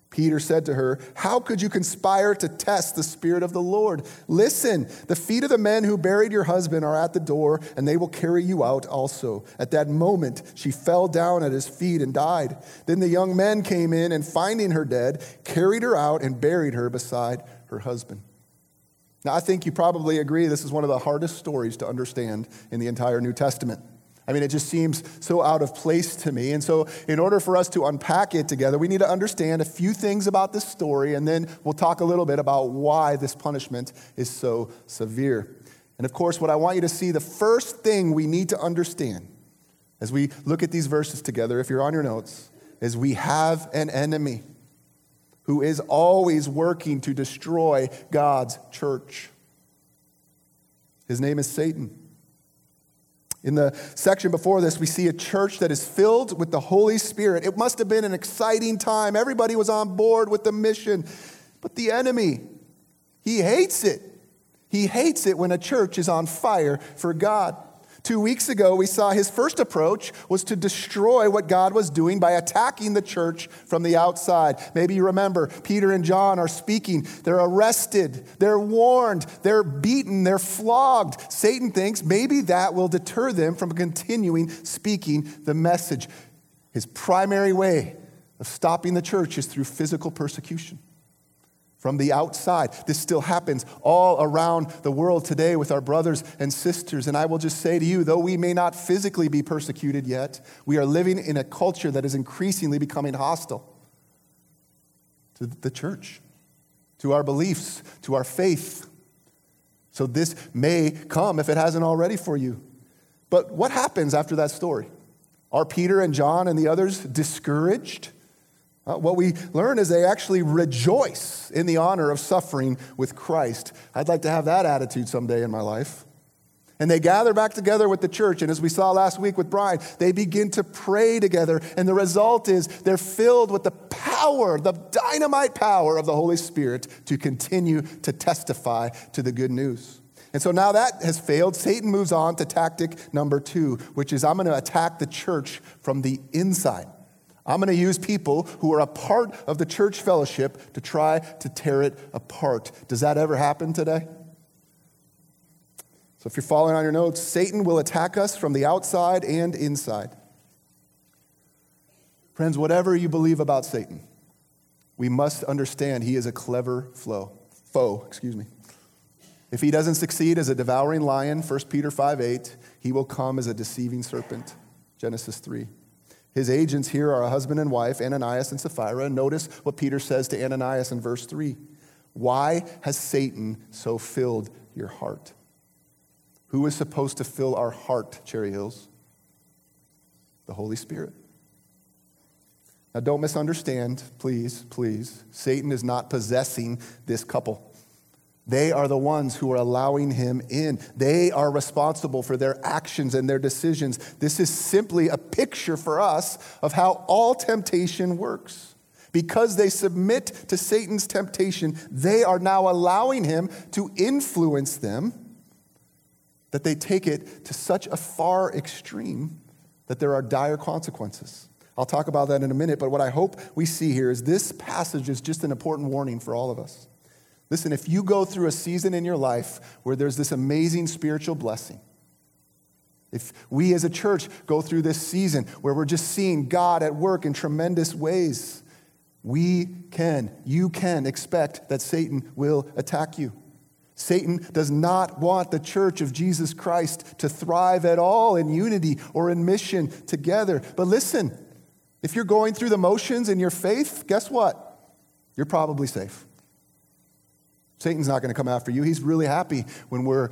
Peter 0.10 0.40
said 0.40 0.66
to 0.66 0.74
her, 0.74 1.00
How 1.14 1.40
could 1.40 1.62
you 1.62 1.70
conspire 1.70 2.34
to 2.36 2.50
test 2.50 2.96
the 2.96 3.04
Spirit 3.04 3.44
of 3.44 3.54
the 3.54 3.62
Lord? 3.62 4.06
Listen, 4.28 4.88
the 5.08 5.16
feet 5.16 5.44
of 5.44 5.50
the 5.50 5.58
men 5.58 5.84
who 5.84 5.98
buried 5.98 6.32
your 6.32 6.46
husband 6.46 6.84
are 6.84 6.96
at 6.96 7.14
the 7.14 7.20
door, 7.20 7.62
and 7.78 7.88
they 7.88 7.96
will 7.96 8.08
carry 8.08 8.44
you 8.44 8.64
out 8.64 8.88
also. 8.88 9.46
At 9.60 9.72
that 9.72 9.88
moment, 9.88 10.42
she 10.56 10.72
fell 10.72 11.08
down 11.08 11.44
at 11.44 11.52
his 11.52 11.68
feet 11.68 12.02
and 12.02 12.14
died. 12.14 12.58
Then 12.88 13.00
the 13.00 13.08
young 13.08 13.36
men 13.36 13.62
came 13.62 13.94
in, 13.94 14.12
and 14.12 14.26
finding 14.26 14.72
her 14.72 14.86
dead, 14.86 15.24
carried 15.44 15.84
her 15.84 15.96
out 15.96 16.24
and 16.24 16.42
buried 16.42 16.74
her 16.74 16.90
beside 16.90 17.44
her 17.68 17.80
husband. 17.80 18.22
Now, 19.24 19.36
I 19.36 19.42
think 19.42 19.66
you 19.66 19.72
probably 19.72 20.18
agree 20.18 20.48
this 20.48 20.64
is 20.64 20.72
one 20.72 20.84
of 20.84 20.88
the 20.88 21.00
hardest 21.00 21.38
stories 21.38 21.78
to 21.78 21.88
understand 21.88 22.48
in 22.72 22.80
the 22.80 22.88
entire 22.88 23.22
New 23.22 23.34
Testament. 23.34 23.82
I 24.30 24.32
mean, 24.32 24.44
it 24.44 24.50
just 24.50 24.70
seems 24.70 25.04
so 25.22 25.42
out 25.42 25.64
of 25.64 25.74
place 25.74 26.16
to 26.18 26.32
me. 26.32 26.52
And 26.52 26.64
so, 26.64 26.88
in 27.08 27.18
order 27.18 27.40
for 27.40 27.58
us 27.58 27.68
to 27.70 27.88
unpack 27.88 28.36
it 28.36 28.48
together, 28.48 28.78
we 28.78 28.88
need 28.88 29.00
to 29.00 29.10
understand 29.10 29.60
a 29.60 29.66
few 29.66 29.92
things 29.92 30.28
about 30.28 30.54
this 30.54 30.64
story, 30.64 31.16
and 31.16 31.28
then 31.28 31.50
we'll 31.64 31.74
talk 31.74 32.00
a 32.00 32.06
little 32.06 32.28
bit 32.28 32.38
about 32.38 32.70
why 32.70 33.16
this 33.16 33.34
punishment 33.34 33.92
is 34.16 34.30
so 34.30 34.70
severe. 34.86 35.56
And 35.98 36.06
of 36.06 36.14
course, 36.14 36.40
what 36.40 36.52
I 36.52 36.56
want 36.58 36.76
you 36.76 36.82
to 36.82 36.90
see 36.90 37.10
the 37.10 37.20
first 37.20 37.78
thing 37.78 38.14
we 38.14 38.28
need 38.28 38.50
to 38.50 38.60
understand 38.60 39.28
as 40.00 40.12
we 40.12 40.30
look 40.46 40.62
at 40.62 40.70
these 40.70 40.86
verses 40.86 41.24
together, 41.24 41.60
if 41.60 41.68
you're 41.68 41.82
on 41.82 41.94
your 41.94 42.04
notes, 42.04 42.52
is 42.82 42.96
we 42.96 43.16
have 43.16 43.68
an 43.74 43.90
enemy 43.90 44.44
who 45.44 45.64
is 45.64 45.80
always 45.80 46.48
working 46.48 47.02
to 47.02 47.16
destroy 47.16 47.90
God's 48.12 48.60
church. 48.70 49.32
His 51.08 51.20
name 51.20 51.40
is 51.40 51.50
Satan. 51.50 51.99
In 53.44 53.56
the 53.56 53.74
section 53.96 54.32
before 54.32 54.60
this, 54.60 54.80
we 54.80 54.86
see 54.86 55.08
a 55.08 55.14
church 55.14 55.60
that 55.60 55.72
is 55.72 55.88
filled 55.88 56.38
with 56.38 56.52
the 56.52 56.60
Holy 56.60 56.98
Spirit. 56.98 57.46
It 57.46 57.56
must 57.58 57.80
have 57.80 57.88
been 57.88 58.04
an 58.04 58.14
exciting 58.14 58.78
time. 58.78 59.16
Everybody 59.16 59.56
was 59.56 59.70
on 59.70 59.96
board 59.96 60.30
with 60.30 60.44
the 60.44 60.52
mission. 60.52 61.06
But 61.62 61.76
the 61.76 61.92
enemy, 61.92 62.42
he 63.22 63.40
hates 63.42 63.84
it. 63.84 64.02
He 64.68 64.88
hates 64.88 65.26
it 65.26 65.38
when 65.38 65.52
a 65.52 65.58
church 65.58 65.98
is 65.98 66.10
on 66.10 66.26
fire 66.26 66.80
for 66.96 67.14
God. 67.14 67.56
Two 68.04 68.20
weeks 68.20 68.50
ago, 68.50 68.76
we 68.76 68.86
saw 68.86 69.12
his 69.12 69.30
first 69.30 69.60
approach 69.60 70.12
was 70.30 70.44
to 70.46 70.56
destroy 70.56 71.30
what 71.30 71.48
God 71.48 71.74
was 71.74 71.90
doing 71.90 72.20
by 72.20 72.32
attacking 72.32 72.94
the 72.94 73.02
church 73.02 73.48
from 73.48 73.84
the 73.84 73.96
outside. 73.96 74.58
Maybe 74.74 74.96
you 74.96 75.06
remember 75.06 75.48
Peter 75.64 75.92
and 75.92 76.04
John 76.04 76.40
are 76.40 76.48
speaking. 76.48 77.06
They're 77.24 77.40
arrested, 77.40 78.26
they're 78.40 78.60
warned, 78.60 79.24
they're 79.44 79.64
beaten, 79.64 80.24
they're 80.24 80.40
flogged. 80.40 81.32
Satan 81.32 81.72
thinks 81.72 82.04
maybe 82.04 82.42
that 82.42 82.74
will 82.74 82.88
deter 82.88 83.32
them 83.32 83.56
from 83.56 83.74
continuing 83.74 84.50
speaking 84.50 85.30
the 85.44 85.54
message. 85.54 86.08
His 86.72 86.86
primary 86.86 87.54
way 87.54 87.98
of 88.40 88.48
stopping 88.48 88.94
the 88.94 89.02
church 89.02 89.38
is 89.38 89.46
through 89.46 89.66
physical 89.66 90.12
persecution 90.12 90.80
from 91.80 91.98
the 91.98 92.12
outside. 92.12 92.74
This 92.86 93.00
still 93.00 93.22
happens 93.22 93.66
all 93.82 94.22
around 94.22 94.70
the 94.84 94.92
world 94.92 95.26
today 95.26 95.56
with 95.56 95.72
our 95.72 95.82
brothers 95.82 96.24
and 96.38 96.54
sisters. 96.54 97.08
And 97.08 97.18
I 97.18 97.26
will 97.26 97.38
just 97.38 97.62
say 97.62 97.80
to 97.80 97.86
you, 97.86 98.04
though 98.04 98.20
we 98.20 98.38
may 98.38 98.54
not 98.54 98.76
physically 98.76 99.30
be 99.30 99.42
persecuted 99.42 100.06
yet, 100.06 100.46
we 100.66 100.78
are 100.78 100.86
living 100.86 101.18
in 101.18 101.38
a 101.38 101.44
culture 101.44 101.90
that 101.90 102.06
is 102.06 102.14
increasingly 102.14 102.78
becoming 102.78 103.14
hostile 103.14 103.66
to 105.36 105.48
the 105.48 105.72
church, 105.72 106.22
to 107.00 107.14
our 107.14 107.24
beliefs, 107.24 107.82
to 108.02 108.14
our 108.14 108.26
faith. 108.26 108.90
So 109.92 110.06
this 110.06 110.36
may 110.54 110.92
come 110.92 111.40
if 111.40 111.48
it 111.48 111.56
hasn't 111.56 111.86
already 111.86 112.18
for 112.18 112.36
you. 112.36 112.62
But 113.30 113.52
what 113.52 113.72
happens 113.72 114.14
after 114.14 114.36
that 114.36 114.52
story? 114.52 114.90
Are 115.50 115.66
Peter 115.66 116.02
and 116.02 116.14
John 116.14 116.50
and 116.50 116.60
the 116.60 116.68
others 116.68 117.00
discouraged? 117.00 118.10
Uh, 118.88 118.98
what 118.98 119.16
we 119.16 119.34
learn 119.54 119.78
is 119.78 119.90
they 119.90 120.06
actually 120.06 120.42
rejoice 120.42 121.52
in 121.52 121.66
the 121.66 121.78
honor 121.78 122.12
of 122.12 122.20
suffering 122.20 122.78
with 122.98 123.16
Christ. 123.16 123.74
I'd 123.94 124.08
like 124.08 124.24
to 124.24 124.30
have 124.30 124.46
that 124.46 124.66
attitude 124.66 125.08
someday 125.08 125.44
in 125.44 125.52
my 125.52 125.62
life. 125.62 126.06
And 126.82 126.90
they 126.90 127.02
gather 127.02 127.34
back 127.34 127.54
together 127.54 127.90
with 127.90 128.00
the 128.00 128.08
church. 128.08 128.42
And 128.42 128.50
as 128.50 128.62
we 128.62 128.70
saw 128.70 128.92
last 128.92 129.20
week 129.20 129.38
with 129.38 129.50
Brian, 129.50 129.80
they 130.00 130.14
begin 130.14 130.50
to 130.52 130.64
pray 130.64 131.20
together. 131.20 131.62
And 131.76 131.88
the 131.88 131.94
result 131.94 132.48
is 132.48 132.68
they're 132.68 132.98
filled 132.98 133.52
with 133.52 133.64
the 133.64 133.72
power, 133.72 134.58
the 134.60 134.72
dynamite 134.72 135.56
power 135.56 135.98
of 135.98 136.06
the 136.06 136.16
Holy 136.16 136.38
Spirit 136.38 136.88
to 137.06 137.18
continue 137.18 137.82
to 137.82 138.14
testify 138.14 138.90
to 139.12 139.22
the 139.22 139.34
good 139.34 139.52
news. 139.52 140.00
And 140.32 140.42
so 140.42 140.52
now 140.52 140.72
that 140.72 141.04
has 141.04 141.20
failed, 141.20 141.56
Satan 141.56 141.90
moves 141.92 142.14
on 142.14 142.36
to 142.38 142.46
tactic 142.46 143.14
number 143.14 143.42
two, 143.42 143.76
which 143.96 144.14
is 144.14 144.24
I'm 144.24 144.38
going 144.38 144.48
to 144.48 144.56
attack 144.56 145.00
the 145.00 145.08
church 145.08 145.60
from 145.82 146.02
the 146.02 146.22
inside. 146.32 146.86
I'm 147.50 147.60
going 147.60 147.76
to 147.76 147.82
use 147.82 147.98
people 147.98 148.44
who 148.60 148.72
are 148.74 148.80
a 148.80 148.88
part 148.88 149.34
of 149.48 149.58
the 149.58 149.66
church 149.66 150.02
fellowship 150.02 150.74
to 150.74 150.82
try 150.82 151.18
to 151.18 151.50
tear 151.50 151.82
it 151.82 151.98
apart. 152.14 152.72
Does 152.88 153.00
that 153.00 153.18
ever 153.18 153.36
happen 153.36 153.74
today? 153.74 154.08
So, 156.20 156.28
if 156.28 156.38
you're 156.38 156.44
following 156.44 156.76
on 156.76 156.84
your 156.84 156.92
notes, 156.92 157.20
Satan 157.20 157.64
will 157.64 157.80
attack 157.80 158.18
us 158.18 158.38
from 158.38 158.54
the 158.54 158.66
outside 158.66 159.24
and 159.24 159.56
inside. 159.56 160.16
Friends, 162.34 162.56
whatever 162.56 162.96
you 162.96 163.10
believe 163.10 163.40
about 163.40 163.66
Satan, 163.66 164.08
we 164.96 165.10
must 165.10 165.44
understand 165.46 166.04
he 166.04 166.16
is 166.16 166.28
a 166.28 166.32
clever 166.32 166.92
flow, 166.94 167.32
foe, 167.72 168.04
excuse 168.06 168.36
me. 168.36 168.46
If 169.52 169.62
he 169.62 169.72
doesn't 169.72 169.96
succeed 169.96 170.38
as 170.38 170.50
a 170.50 170.56
devouring 170.56 171.02
lion, 171.02 171.42
1 171.42 171.60
Peter 171.70 171.90
5 171.90 172.22
8, 172.22 172.58
he 172.80 172.92
will 172.92 173.06
come 173.06 173.40
as 173.40 173.48
a 173.48 173.56
deceiving 173.56 174.04
serpent, 174.04 174.56
Genesis 175.00 175.40
3. 175.40 175.68
His 176.34 176.50
agents 176.50 176.90
here 176.90 177.12
are 177.12 177.24
a 177.24 177.30
husband 177.30 177.60
and 177.60 177.72
wife, 177.72 178.02
Ananias 178.02 178.52
and 178.52 178.62
Sapphira. 178.62 179.10
Notice 179.10 179.48
what 179.64 179.78
Peter 179.78 180.00
says 180.00 180.28
to 180.30 180.44
Ananias 180.44 180.92
in 180.92 181.02
verse 181.02 181.26
3 181.26 181.56
Why 182.14 182.64
has 182.82 182.98
Satan 182.98 183.66
so 183.72 183.98
filled 183.98 184.50
your 184.76 184.88
heart? 184.88 185.34
Who 186.48 186.66
is 186.66 186.76
supposed 186.76 187.18
to 187.18 187.24
fill 187.24 187.56
our 187.56 187.72
heart, 187.72 188.22
Cherry 188.26 188.52
Hills? 188.52 188.88
The 190.46 190.54
Holy 190.54 190.76
Spirit. 190.76 191.14
Now, 192.94 193.02
don't 193.02 193.22
misunderstand, 193.22 194.02
please, 194.18 194.66
please. 194.72 195.24
Satan 195.30 195.72
is 195.72 195.84
not 195.84 196.10
possessing 196.10 196.82
this 197.06 197.24
couple. 197.24 197.69
They 198.50 198.72
are 198.72 198.88
the 198.88 198.98
ones 198.98 199.36
who 199.36 199.52
are 199.52 199.58
allowing 199.58 200.10
him 200.10 200.42
in. 200.50 200.80
They 200.96 201.30
are 201.30 201.52
responsible 201.52 202.24
for 202.24 202.36
their 202.36 202.60
actions 202.66 203.14
and 203.14 203.30
their 203.30 203.38
decisions. 203.38 203.98
This 204.16 204.40
is 204.40 204.50
simply 204.50 205.08
a 205.08 205.20
picture 205.20 205.78
for 205.78 206.02
us 206.02 206.40
of 206.64 206.74
how 206.74 207.06
all 207.08 207.36
temptation 207.36 208.18
works. 208.18 208.74
Because 209.12 209.56
they 209.56 209.70
submit 209.70 210.28
to 210.48 210.58
Satan's 210.58 211.06
temptation, 211.06 211.78
they 211.92 212.24
are 212.24 212.40
now 212.40 212.70
allowing 212.70 213.24
him 213.24 213.52
to 213.72 213.92
influence 213.96 214.78
them 214.78 215.14
that 216.50 216.64
they 216.64 216.74
take 216.74 217.06
it 217.06 217.46
to 217.46 217.54
such 217.54 217.86
a 217.86 217.98
far 217.98 218.52
extreme 218.52 219.42
that 219.86 220.00
there 220.00 220.16
are 220.16 220.24
dire 220.24 220.58
consequences. 220.58 221.50
I'll 221.78 221.86
talk 221.86 222.08
about 222.08 222.30
that 222.30 222.42
in 222.42 222.50
a 222.50 222.56
minute, 222.56 222.80
but 222.80 222.90
what 222.90 223.00
I 223.00 223.12
hope 223.12 223.40
we 223.56 223.68
see 223.68 223.94
here 223.94 224.10
is 224.10 224.24
this 224.24 224.52
passage 224.54 225.08
is 225.08 225.22
just 225.22 225.44
an 225.44 225.52
important 225.52 225.90
warning 225.90 226.20
for 226.20 226.36
all 226.36 226.50
of 226.50 226.58
us. 226.58 226.89
Listen, 227.50 227.74
if 227.74 227.90
you 227.90 228.04
go 228.04 228.26
through 228.26 228.48
a 228.48 228.52
season 228.52 228.94
in 228.94 229.04
your 229.04 229.18
life 229.18 229.80
where 229.84 229.96
there's 229.96 230.18
this 230.18 230.32
amazing 230.32 230.88
spiritual 230.88 231.36
blessing, 231.36 231.80
if 233.12 233.34
we 233.50 233.74
as 233.74 233.84
a 233.84 233.90
church 233.90 234.30
go 234.46 234.62
through 234.62 234.84
this 234.84 235.02
season 235.02 235.46
where 235.62 235.74
we're 235.74 235.86
just 235.86 236.10
seeing 236.10 236.48
God 236.48 236.84
at 236.84 236.96
work 236.96 237.26
in 237.26 237.34
tremendous 237.34 237.96
ways, 237.96 238.62
we 239.24 239.68
can, 239.92 240.32
you 240.46 240.70
can 240.70 241.06
expect 241.06 241.70
that 241.70 241.82
Satan 241.82 242.32
will 242.36 242.70
attack 242.76 243.18
you. 243.18 243.34
Satan 243.96 244.46
does 244.54 244.72
not 244.72 245.20
want 245.20 245.52
the 245.52 245.60
church 245.60 246.00
of 246.00 246.14
Jesus 246.14 246.54
Christ 246.54 247.18
to 247.18 247.28
thrive 247.28 247.84
at 247.84 248.00
all 248.00 248.38
in 248.38 248.48
unity 248.48 248.98
or 249.14 249.30
in 249.30 249.44
mission 249.44 249.90
together. 250.06 250.62
But 250.78 250.88
listen, 250.88 251.38
if 252.02 252.16
you're 252.16 252.24
going 252.24 252.54
through 252.54 252.70
the 252.70 252.78
motions 252.78 253.28
in 253.28 253.40
your 253.40 253.50
faith, 253.50 254.06
guess 254.08 254.32
what? 254.32 254.80
You're 255.36 255.46
probably 255.46 255.88
safe. 255.88 256.26
Satan's 257.80 258.08
not 258.08 258.22
going 258.22 258.30
to 258.30 258.36
come 258.36 258.48
after 258.48 258.72
you. 258.72 258.84
He's 258.84 259.02
really 259.02 259.26
happy 259.26 259.66
when 259.90 260.04
we're 260.04 260.30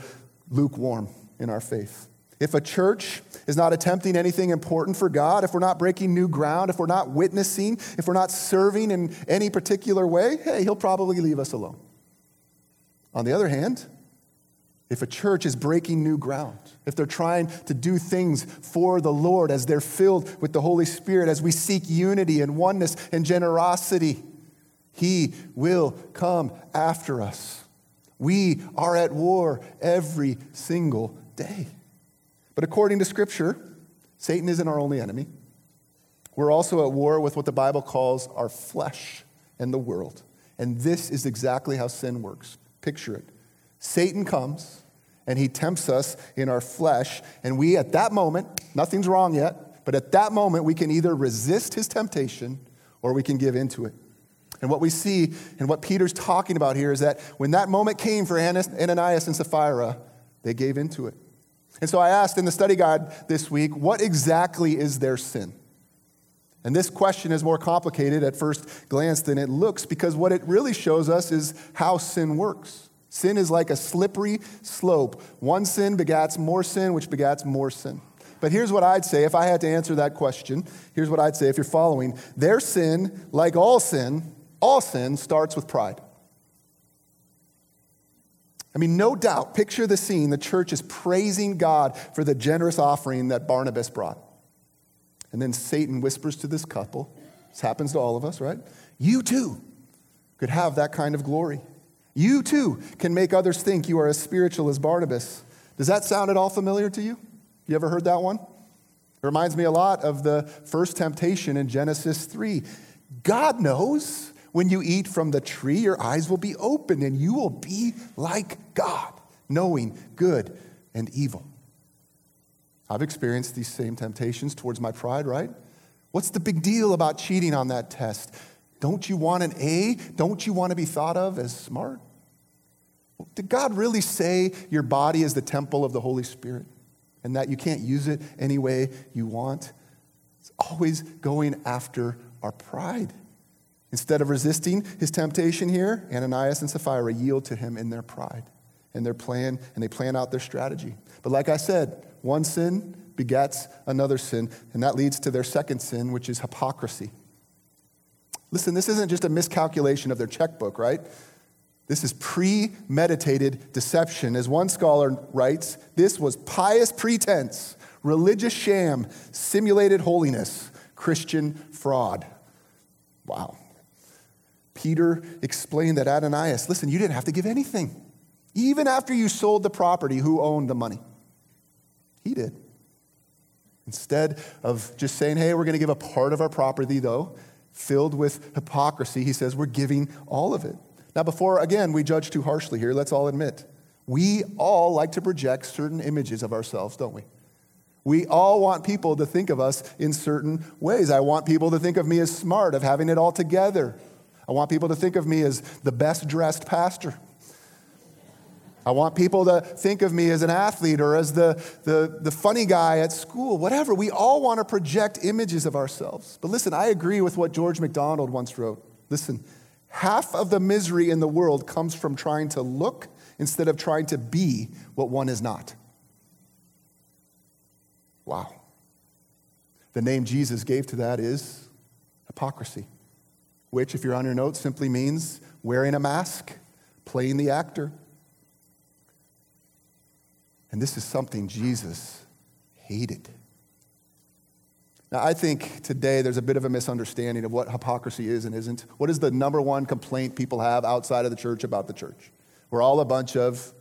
lukewarm 0.50 1.10
in 1.40 1.50
our 1.50 1.62
faith. 1.62 2.08
If 2.40 2.54
a 2.54 2.62
church 2.62 3.22
is 3.48 3.58
not 3.58 3.74
attempting 3.74 4.16
anything 4.16 4.52
important 4.52 4.96
for 4.96 5.10
God, 5.10 5.44
if 5.44 5.54
we're 5.54 5.60
not 5.60 5.80
breaking 5.80 6.14
new 6.14 6.28
ground, 6.28 6.70
if 6.70 6.78
we're 6.78 6.86
not 6.86 7.10
witnessing, 7.10 7.80
if 7.98 8.06
we're 8.06 8.14
not 8.14 8.30
serving 8.30 8.92
in 8.92 9.16
any 9.28 9.50
particular 9.50 10.06
way, 10.06 10.38
hey, 10.44 10.64
he'll 10.64 10.76
probably 10.76 11.20
leave 11.20 11.40
us 11.40 11.54
alone. 11.54 11.80
On 13.14 13.26
the 13.26 13.34
other 13.34 13.48
hand, 13.48 13.86
if 14.90 15.02
a 15.02 15.08
church 15.08 15.46
is 15.46 15.56
breaking 15.56 16.04
new 16.04 16.18
ground, 16.18 16.60
if 16.86 16.96
they're 16.96 17.08
trying 17.08 17.48
to 17.66 17.74
do 17.74 17.98
things 17.98 18.44
for 18.44 19.02
the 19.02 19.12
Lord 19.12 19.50
as 19.50 19.66
they're 19.66 19.82
filled 19.82 20.40
with 20.40 20.54
the 20.54 20.62
Holy 20.62 20.86
Spirit, 20.86 21.28
as 21.30 21.42
we 21.42 21.52
seek 21.52 21.84
unity 21.88 22.42
and 22.42 22.56
oneness 22.56 22.96
and 23.12 23.26
generosity, 23.26 24.24
he 24.98 25.34
will 25.56 25.92
come 26.14 26.52
after 26.74 27.22
us. 27.22 27.64
We 28.20 28.62
are 28.76 28.96
at 28.96 29.12
war 29.12 29.62
every 29.82 30.38
single 30.52 31.18
day. 31.36 31.68
But 32.56 32.64
according 32.64 33.00
to 33.00 33.06
Scripture, 33.06 33.58
Satan 34.18 34.50
isn't 34.50 34.68
our 34.68 34.80
only 34.80 35.00
enemy. 35.00 35.28
We're 36.36 36.52
also 36.52 36.86
at 36.86 36.92
war 36.92 37.20
with 37.20 37.36
what 37.36 37.46
the 37.46 37.52
Bible 37.52 37.82
calls 37.82 38.28
our 38.36 38.50
flesh 38.50 39.24
and 39.60 39.74
the 39.74 39.78
world. 39.78 40.24
And 40.58 40.80
this 40.80 41.12
is 41.12 41.26
exactly 41.26 41.78
how 41.78 41.88
sin 41.88 42.22
works. 42.22 42.58
Picture 42.82 43.16
it 43.16 43.26
Satan 43.80 44.26
comes 44.26 44.84
and 45.28 45.38
he 45.38 45.48
tempts 45.48 45.90
us 45.90 46.16
in 46.38 46.48
our 46.48 46.62
flesh, 46.62 47.22
and 47.44 47.58
we, 47.58 47.76
at 47.76 47.92
that 47.92 48.14
moment, 48.14 48.48
nothing's 48.74 49.10
wrong 49.10 49.36
yet, 49.36 49.84
but 49.84 49.94
at 49.94 50.14
that 50.14 50.32
moment, 50.32 50.64
we 50.64 50.74
can 50.74 50.90
either 50.90 51.14
resist 51.14 51.74
his 51.74 51.88
temptation 51.88 52.58
or 53.02 53.12
we 53.12 53.22
can 53.22 53.38
give 53.38 53.54
into 53.54 53.84
it. 53.84 53.94
And 54.62 54.70
what 54.70 54.82
we 54.82 54.90
see 54.90 55.34
and 55.60 55.70
what 55.70 55.82
Peter's 55.82 56.14
talking 56.14 56.56
about 56.56 56.76
here 56.76 56.92
is 56.92 57.00
that 57.02 57.20
when 57.38 57.52
that 57.52 57.70
moment 57.70 57.98
came 57.98 58.26
for 58.26 58.40
Ananias 58.40 59.28
and 59.28 59.36
Sapphira, 59.36 59.98
they 60.44 60.54
gave 60.54 60.78
into 60.78 61.08
it. 61.08 61.14
And 61.80 61.90
so 61.90 62.00
I 62.00 62.10
asked 62.10 62.38
in 62.38 62.46
the 62.46 62.52
study 62.52 62.76
guide 62.76 63.28
this 63.28 63.52
week, 63.52 63.76
what 63.76 64.02
exactly 64.02 64.78
is 64.78 65.00
their 65.00 65.18
sin? 65.18 65.54
And 66.64 66.76
this 66.76 66.90
question 66.90 67.32
is 67.32 67.44
more 67.44 67.58
complicated 67.58 68.24
at 68.24 68.36
first 68.36 68.90
glance 68.90 69.22
than 69.22 69.38
it 69.38 69.48
looks 69.48 69.86
because 69.86 70.16
what 70.16 70.32
it 70.32 70.44
really 70.46 70.74
shows 70.74 71.08
us 71.10 71.32
is 71.32 71.54
how 71.74 71.98
sin 71.98 72.36
works. 72.36 72.90
Sin 73.10 73.38
is 73.38 73.50
like 73.50 73.70
a 73.70 73.76
slippery 73.76 74.40
slope. 74.64 75.22
One 75.40 75.66
sin 75.66 75.96
begats 75.96 76.38
more 76.38 76.64
sin, 76.64 76.94
which 76.94 77.10
begats 77.10 77.46
more 77.46 77.72
sin. 77.72 78.02
But 78.42 78.52
here's 78.52 78.72
what 78.72 78.84
I'd 78.84 79.06
say 79.06 79.24
if 79.24 79.34
I 79.34 79.46
had 79.46 79.62
to 79.62 79.68
answer 79.68 79.96
that 79.96 80.14
question. 80.14 80.66
Here's 80.94 81.10
what 81.10 81.20
I'd 81.20 81.36
say 81.36 81.48
if 81.48 81.58
you're 81.58 81.64
following. 81.64 82.18
Their 82.36 82.60
sin, 82.60 83.28
like 83.32 83.56
all 83.56 83.80
sin, 83.80 84.36
all 84.60 84.82
sin 84.82 85.18
starts 85.18 85.56
with 85.56 85.68
pride. 85.68 86.02
I 88.76 88.80
mean, 88.80 88.96
no 88.96 89.16
doubt, 89.16 89.56
picture 89.56 89.88
the 89.88 89.98
scene. 89.98 90.30
The 90.30 90.38
church 90.38 90.72
is 90.72 90.84
praising 90.84 91.58
God 91.58 91.98
for 91.98 92.24
the 92.24 92.36
generous 92.36 92.78
offering 92.78 93.30
that 93.30 93.48
Barnabas 93.48 93.90
brought. 93.90 94.20
And 95.32 95.42
then 95.42 95.52
Satan 95.52 96.00
whispers 96.00 96.36
to 96.38 96.48
this 96.48 96.64
couple, 96.64 97.12
this 97.50 97.62
happens 97.62 97.94
to 97.94 98.00
all 98.00 98.16
of 98.16 98.24
us, 98.24 98.40
right? 98.40 98.60
You 99.00 99.24
too 99.24 99.62
could 100.38 100.50
have 100.50 100.76
that 100.76 100.92
kind 100.92 101.16
of 101.16 101.24
glory. 101.24 101.62
You 102.14 102.44
too 102.44 102.80
can 103.00 103.14
make 103.14 103.34
others 103.34 103.62
think 103.62 103.90
you 103.90 104.00
are 104.00 104.08
as 104.08 104.20
spiritual 104.20 104.70
as 104.70 104.80
Barnabas. 104.80 105.44
Does 105.78 105.88
that 105.88 106.04
sound 106.04 106.30
at 106.30 106.38
all 106.38 106.50
familiar 106.50 106.90
to 106.92 107.02
you? 107.02 107.18
You 107.68 107.76
ever 107.76 107.90
heard 107.90 108.06
that 108.06 108.22
one? 108.22 108.38
It 108.38 109.26
reminds 109.26 109.58
me 109.58 109.64
a 109.64 109.72
lot 109.72 110.04
of 110.04 110.24
the 110.24 110.44
first 110.66 110.98
temptation 110.98 111.58
in 111.58 111.68
Genesis 111.68 112.26
3. 112.26 112.64
God 113.24 113.60
knows 113.60 114.34
when 114.52 114.70
you 114.70 114.82
eat 114.82 115.08
from 115.08 115.32
the 115.32 115.42
tree, 115.42 115.80
your 115.80 116.02
eyes 116.02 116.30
will 116.30 116.38
be 116.38 116.56
opened 116.56 117.04
and 117.04 117.18
you 117.18 117.34
will 117.34 117.50
be 117.50 117.94
like 118.16 118.74
God, 118.74 119.14
knowing 119.50 119.98
good 120.16 120.58
and 120.94 121.10
evil. 121.12 121.46
I've 122.90 123.02
experienced 123.02 123.56
these 123.56 123.68
same 123.68 123.96
temptations 123.96 124.56
towards 124.56 124.80
my 124.80 124.92
pride, 124.92 125.26
right? 125.26 125.50
What's 126.12 126.30
the 126.30 126.40
big 126.40 126.62
deal 126.62 126.94
about 126.94 127.18
cheating 127.18 127.54
on 127.54 127.68
that 127.68 127.90
test? 127.90 128.34
Don't 128.80 129.08
you 129.10 129.18
want 129.18 129.44
an 129.44 129.54
A? 129.60 129.96
Don't 130.16 130.46
you 130.46 130.54
want 130.54 130.72
to 130.72 130.76
be 130.76 130.86
thought 130.86 131.18
of 131.18 131.38
as 131.38 131.56
smart? 131.56 132.00
Did 133.36 133.50
God 133.50 133.76
really 133.76 134.02
say 134.02 134.54
your 134.70 134.84
body 134.84 135.24
is 135.24 135.34
the 135.34 135.42
temple 135.42 135.84
of 135.84 135.92
the 135.92 136.02
Holy 136.02 136.24
Spirit 136.24 136.66
and 137.24 137.36
that 137.36 137.50
you 137.50 137.58
can't 137.58 137.82
use 137.82 138.08
it 138.08 138.22
any 138.40 138.58
way 138.58 138.90
you 139.14 139.26
want? 139.26 139.74
It's 140.40 140.52
always 140.60 141.02
going 141.02 141.62
after 141.66 142.18
our 142.42 142.52
pride. 142.52 143.14
Instead 143.98 144.22
of 144.22 144.30
resisting 144.30 144.86
his 145.00 145.10
temptation 145.10 145.68
here, 145.68 146.08
Ananias 146.14 146.62
and 146.62 146.70
Sapphira 146.70 147.12
yield 147.12 147.46
to 147.46 147.56
him 147.56 147.78
in 147.78 147.90
their 147.90 148.04
pride 148.04 148.44
and 148.94 149.04
their 149.04 149.16
plan, 149.16 149.60
and 149.74 149.84
they 149.84 149.88
plan 149.88 150.16
out 150.16 150.30
their 150.30 150.40
strategy. 150.40 150.94
But 151.24 151.32
like 151.32 151.50
I 151.50 151.58
said, 151.58 152.06
one 152.22 152.44
sin 152.44 152.96
begets 153.16 153.68
another 153.88 154.20
sin, 154.20 154.52
and 154.74 154.84
that 154.84 154.96
leads 154.96 155.20
to 155.22 155.32
their 155.32 155.44
second 155.44 155.80
sin, 155.80 156.12
which 156.12 156.30
is 156.30 156.38
hypocrisy. 156.38 157.10
Listen, 158.52 158.76
this 158.76 158.88
isn't 158.88 159.10
just 159.10 159.26
a 159.26 159.30
miscalculation 159.30 160.12
of 160.12 160.20
their 160.20 160.28
checkbook, 160.28 160.78
right? 160.78 161.02
This 161.88 162.04
is 162.04 162.14
premeditated 162.14 163.74
deception. 163.74 164.36
As 164.36 164.48
one 164.48 164.70
scholar 164.70 165.18
writes, 165.34 165.80
this 165.96 166.20
was 166.20 166.36
pious 166.36 166.92
pretense, 166.92 167.76
religious 168.04 168.54
sham, 168.54 169.08
simulated 169.32 170.02
holiness, 170.02 170.70
Christian 170.94 171.56
fraud. 171.72 172.28
Wow. 173.26 173.58
Peter 174.78 175.24
explained 175.42 175.98
that 175.98 176.08
Ananias, 176.08 176.70
listen, 176.70 176.88
you 176.88 177.00
didn't 177.00 177.16
have 177.16 177.26
to 177.26 177.32
give 177.32 177.46
anything. 177.46 178.00
Even 178.54 178.88
after 178.88 179.14
you 179.14 179.28
sold 179.28 179.64
the 179.64 179.70
property, 179.70 180.18
who 180.18 180.40
owned 180.40 180.70
the 180.70 180.76
money? 180.76 181.00
He 182.24 182.34
did. 182.34 182.56
Instead 183.88 184.40
of 184.64 184.96
just 184.98 185.16
saying, 185.16 185.38
hey, 185.38 185.54
we're 185.54 185.66
going 185.66 185.74
to 185.74 185.80
give 185.80 185.90
a 185.90 185.96
part 185.96 186.32
of 186.32 186.42
our 186.42 186.50
property, 186.50 187.00
though, 187.00 187.36
filled 187.72 188.14
with 188.14 188.54
hypocrisy, 188.54 189.24
he 189.24 189.34
says, 189.34 189.56
we're 189.56 189.66
giving 189.66 190.10
all 190.28 190.54
of 190.54 190.64
it. 190.64 190.76
Now, 191.16 191.24
before, 191.24 191.60
again, 191.60 191.92
we 191.92 192.04
judge 192.04 192.30
too 192.30 192.44
harshly 192.44 192.80
here, 192.80 192.94
let's 192.94 193.12
all 193.12 193.28
admit, 193.28 193.66
we 194.06 194.44
all 194.58 194.94
like 194.94 195.14
to 195.14 195.22
project 195.22 195.66
certain 195.66 196.00
images 196.00 196.44
of 196.44 196.54
ourselves, 196.54 196.96
don't 196.96 197.14
we? 197.14 197.24
We 198.04 198.26
all 198.28 198.62
want 198.62 198.86
people 198.86 199.16
to 199.18 199.26
think 199.26 199.50
of 199.50 199.60
us 199.60 199.84
in 200.00 200.14
certain 200.14 200.64
ways. 200.80 201.12
I 201.12 201.20
want 201.20 201.46
people 201.46 201.72
to 201.72 201.80
think 201.80 201.98
of 201.98 202.08
me 202.08 202.20
as 202.20 202.34
smart, 202.36 202.74
of 202.74 202.84
having 202.84 203.10
it 203.10 203.18
all 203.18 203.34
together. 203.34 204.00
I 204.48 204.52
want 204.54 204.70
people 204.70 204.90
to 204.90 204.96
think 204.96 205.16
of 205.16 205.28
me 205.28 205.42
as 205.42 205.62
the 205.80 205.92
best 205.92 206.28
dressed 206.28 206.66
pastor. 206.66 207.18
I 208.86 208.92
want 208.92 209.16
people 209.16 209.44
to 209.46 209.60
think 209.60 210.02
of 210.02 210.14
me 210.14 210.30
as 210.30 210.44
an 210.44 210.50
athlete 210.50 211.02
or 211.02 211.18
as 211.18 211.34
the, 211.34 211.62
the, 211.84 212.20
the 212.22 212.32
funny 212.32 212.66
guy 212.66 213.00
at 213.00 213.12
school, 213.12 213.58
whatever. 213.58 213.94
We 213.94 214.10
all 214.10 214.42
want 214.42 214.60
to 214.60 214.66
project 214.66 215.20
images 215.24 215.66
of 215.66 215.76
ourselves. 215.76 216.40
But 216.42 216.52
listen, 216.52 216.74
I 216.74 216.86
agree 216.86 217.20
with 217.20 217.36
what 217.36 217.52
George 217.52 217.82
MacDonald 217.82 218.30
once 218.30 218.58
wrote. 218.58 218.82
Listen, 219.10 219.44
half 219.90 220.34
of 220.34 220.50
the 220.52 220.62
misery 220.62 221.10
in 221.10 221.20
the 221.20 221.28
world 221.28 221.68
comes 221.68 221.96
from 221.96 222.16
trying 222.16 222.48
to 222.50 222.62
look 222.62 223.10
instead 223.40 223.68
of 223.68 223.76
trying 223.76 224.06
to 224.06 224.18
be 224.18 224.70
what 224.96 225.10
one 225.10 225.28
is 225.28 225.42
not. 225.42 225.76
Wow. 228.24 228.54
The 229.92 230.02
name 230.02 230.24
Jesus 230.24 230.64
gave 230.64 230.88
to 230.88 230.96
that 230.98 231.20
is 231.20 231.68
hypocrisy, 232.28 232.88
which, 233.70 233.96
if 233.96 234.04
you're 234.04 234.16
on 234.16 234.26
your 234.26 234.34
notes, 234.34 234.60
simply 234.60 234.90
means 234.90 235.42
wearing 235.64 235.94
a 235.96 236.00
mask, 236.00 236.54
playing 237.06 237.38
the 237.38 237.50
actor. 237.50 237.92
And 240.72 240.82
this 240.82 240.98
is 240.98 241.04
something 241.04 241.48
Jesus 241.48 242.26
hated. 242.76 243.30
Now, 245.12 245.24
I 245.24 245.34
think 245.34 245.84
today 245.84 246.22
there's 246.22 246.38
a 246.38 246.42
bit 246.42 246.58
of 246.58 246.66
a 246.66 246.70
misunderstanding 246.70 247.46
of 247.46 247.52
what 247.52 247.70
hypocrisy 247.70 248.28
is 248.28 248.44
and 248.44 248.54
isn't. 248.54 248.86
What 248.98 249.10
is 249.10 249.20
the 249.20 249.32
number 249.32 249.62
one 249.62 249.86
complaint 249.86 250.36
people 250.36 250.60
have 250.60 250.84
outside 250.84 251.24
of 251.24 251.32
the 251.32 251.38
church 251.38 251.64
about 251.64 251.88
the 251.88 251.94
church? 251.94 252.32
We're 252.70 252.82
all 252.82 253.00
a 253.00 253.06
bunch 253.06 253.38
of. 253.38 253.74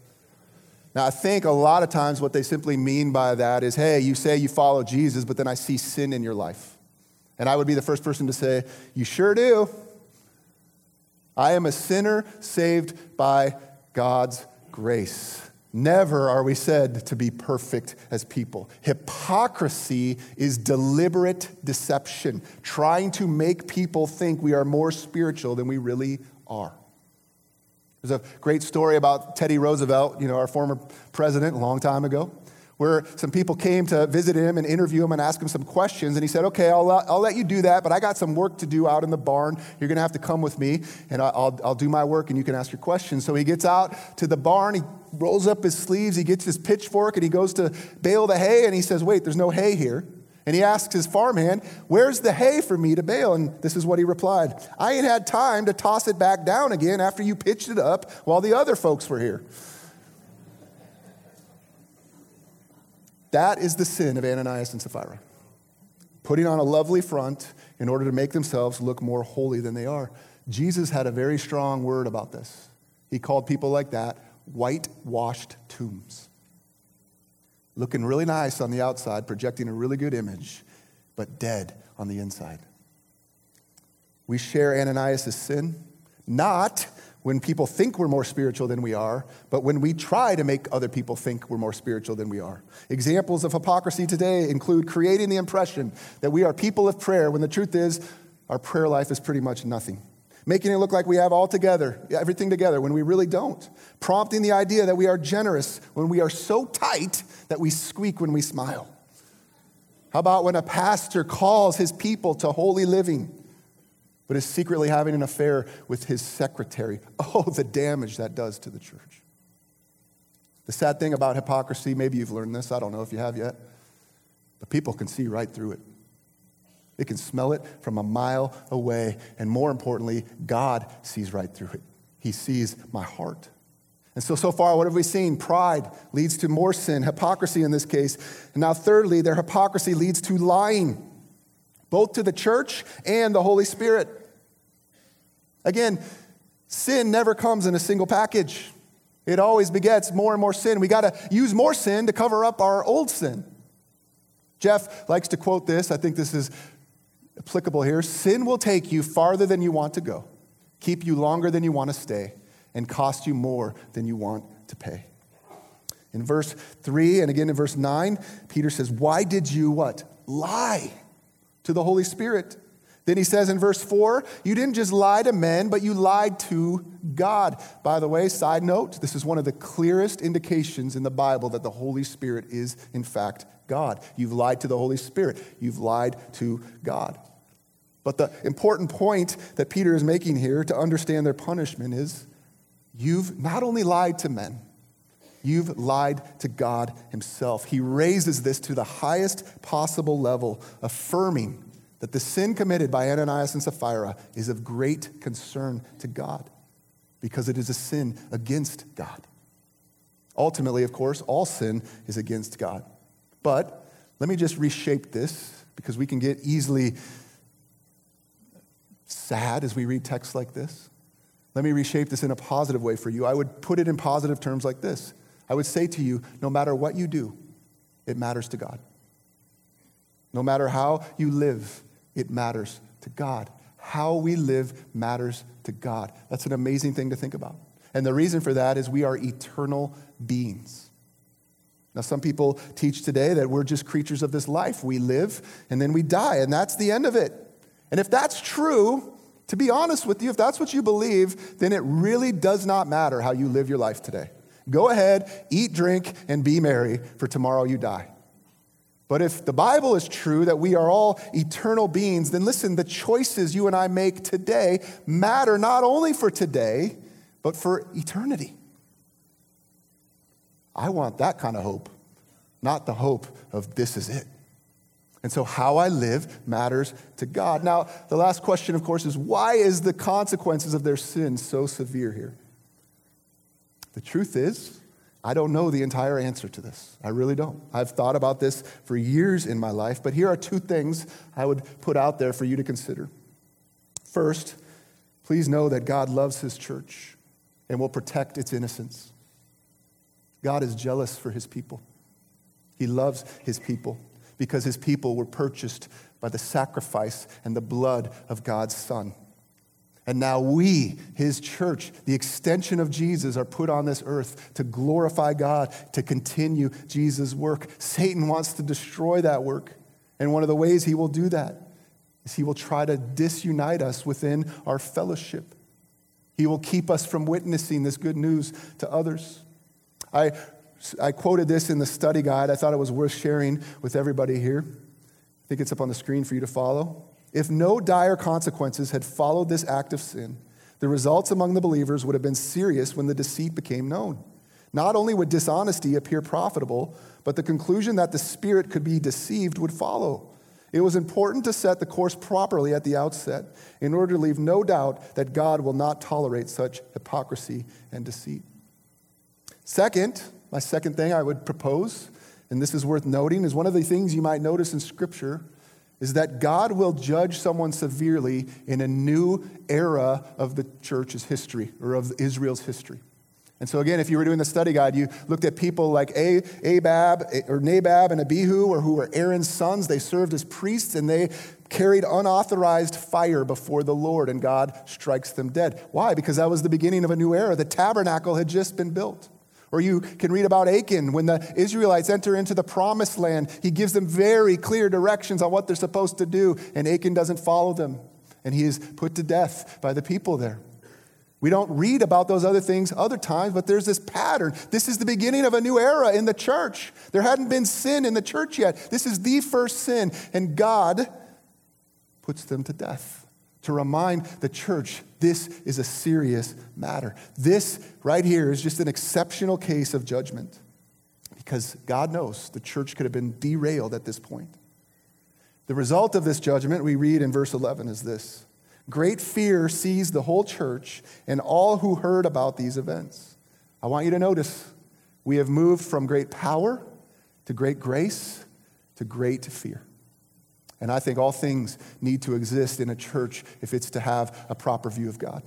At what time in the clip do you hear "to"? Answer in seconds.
8.26-8.32, 17.06-17.16, 23.12-23.26, 33.86-34.06, 38.58-38.66, 39.96-40.02, 40.12-40.18, 44.18-44.26, 47.54-47.72, 52.94-53.02, 55.66-55.72, 68.04-68.12, 90.36-90.44, 112.36-112.52, 118.60-118.70, 136.38-136.48, 140.22-140.38, 142.12-142.22, 151.02-151.28, 152.06-152.12, 155.28-155.36, 159.94-160.00, 161.90-161.94, 164.68-164.76, 171.66-171.72, 175.22-175.32, 176.40-176.84, 184.62-184.68, 186.34-186.60, 190.64-190.76, 194.20-194.28, 196.40-196.48, 198.60-198.74, 205.98-206.06, 225.86-226.02, 228.48-228.56, 233.02-233.10, 235.64-235.72, 237.10-237.16, 249.46-249.56, 277.16-277.26, 286.50-286.60, 292.56-292.62, 314.54-314.62, 315.94-316.02, 318.54-318.62, 322.84-322.96, 328.78-328.90, 336.40-336.46, 351.44-351.52, 354.14-354.18, 396.18-396.26, 399.16-399.22, 412.64-412.72, 413.66-413.72, 434.12-434.18, 437.46-437.52, 438.94-439.04, 442.22-442.34, 443.90-444.00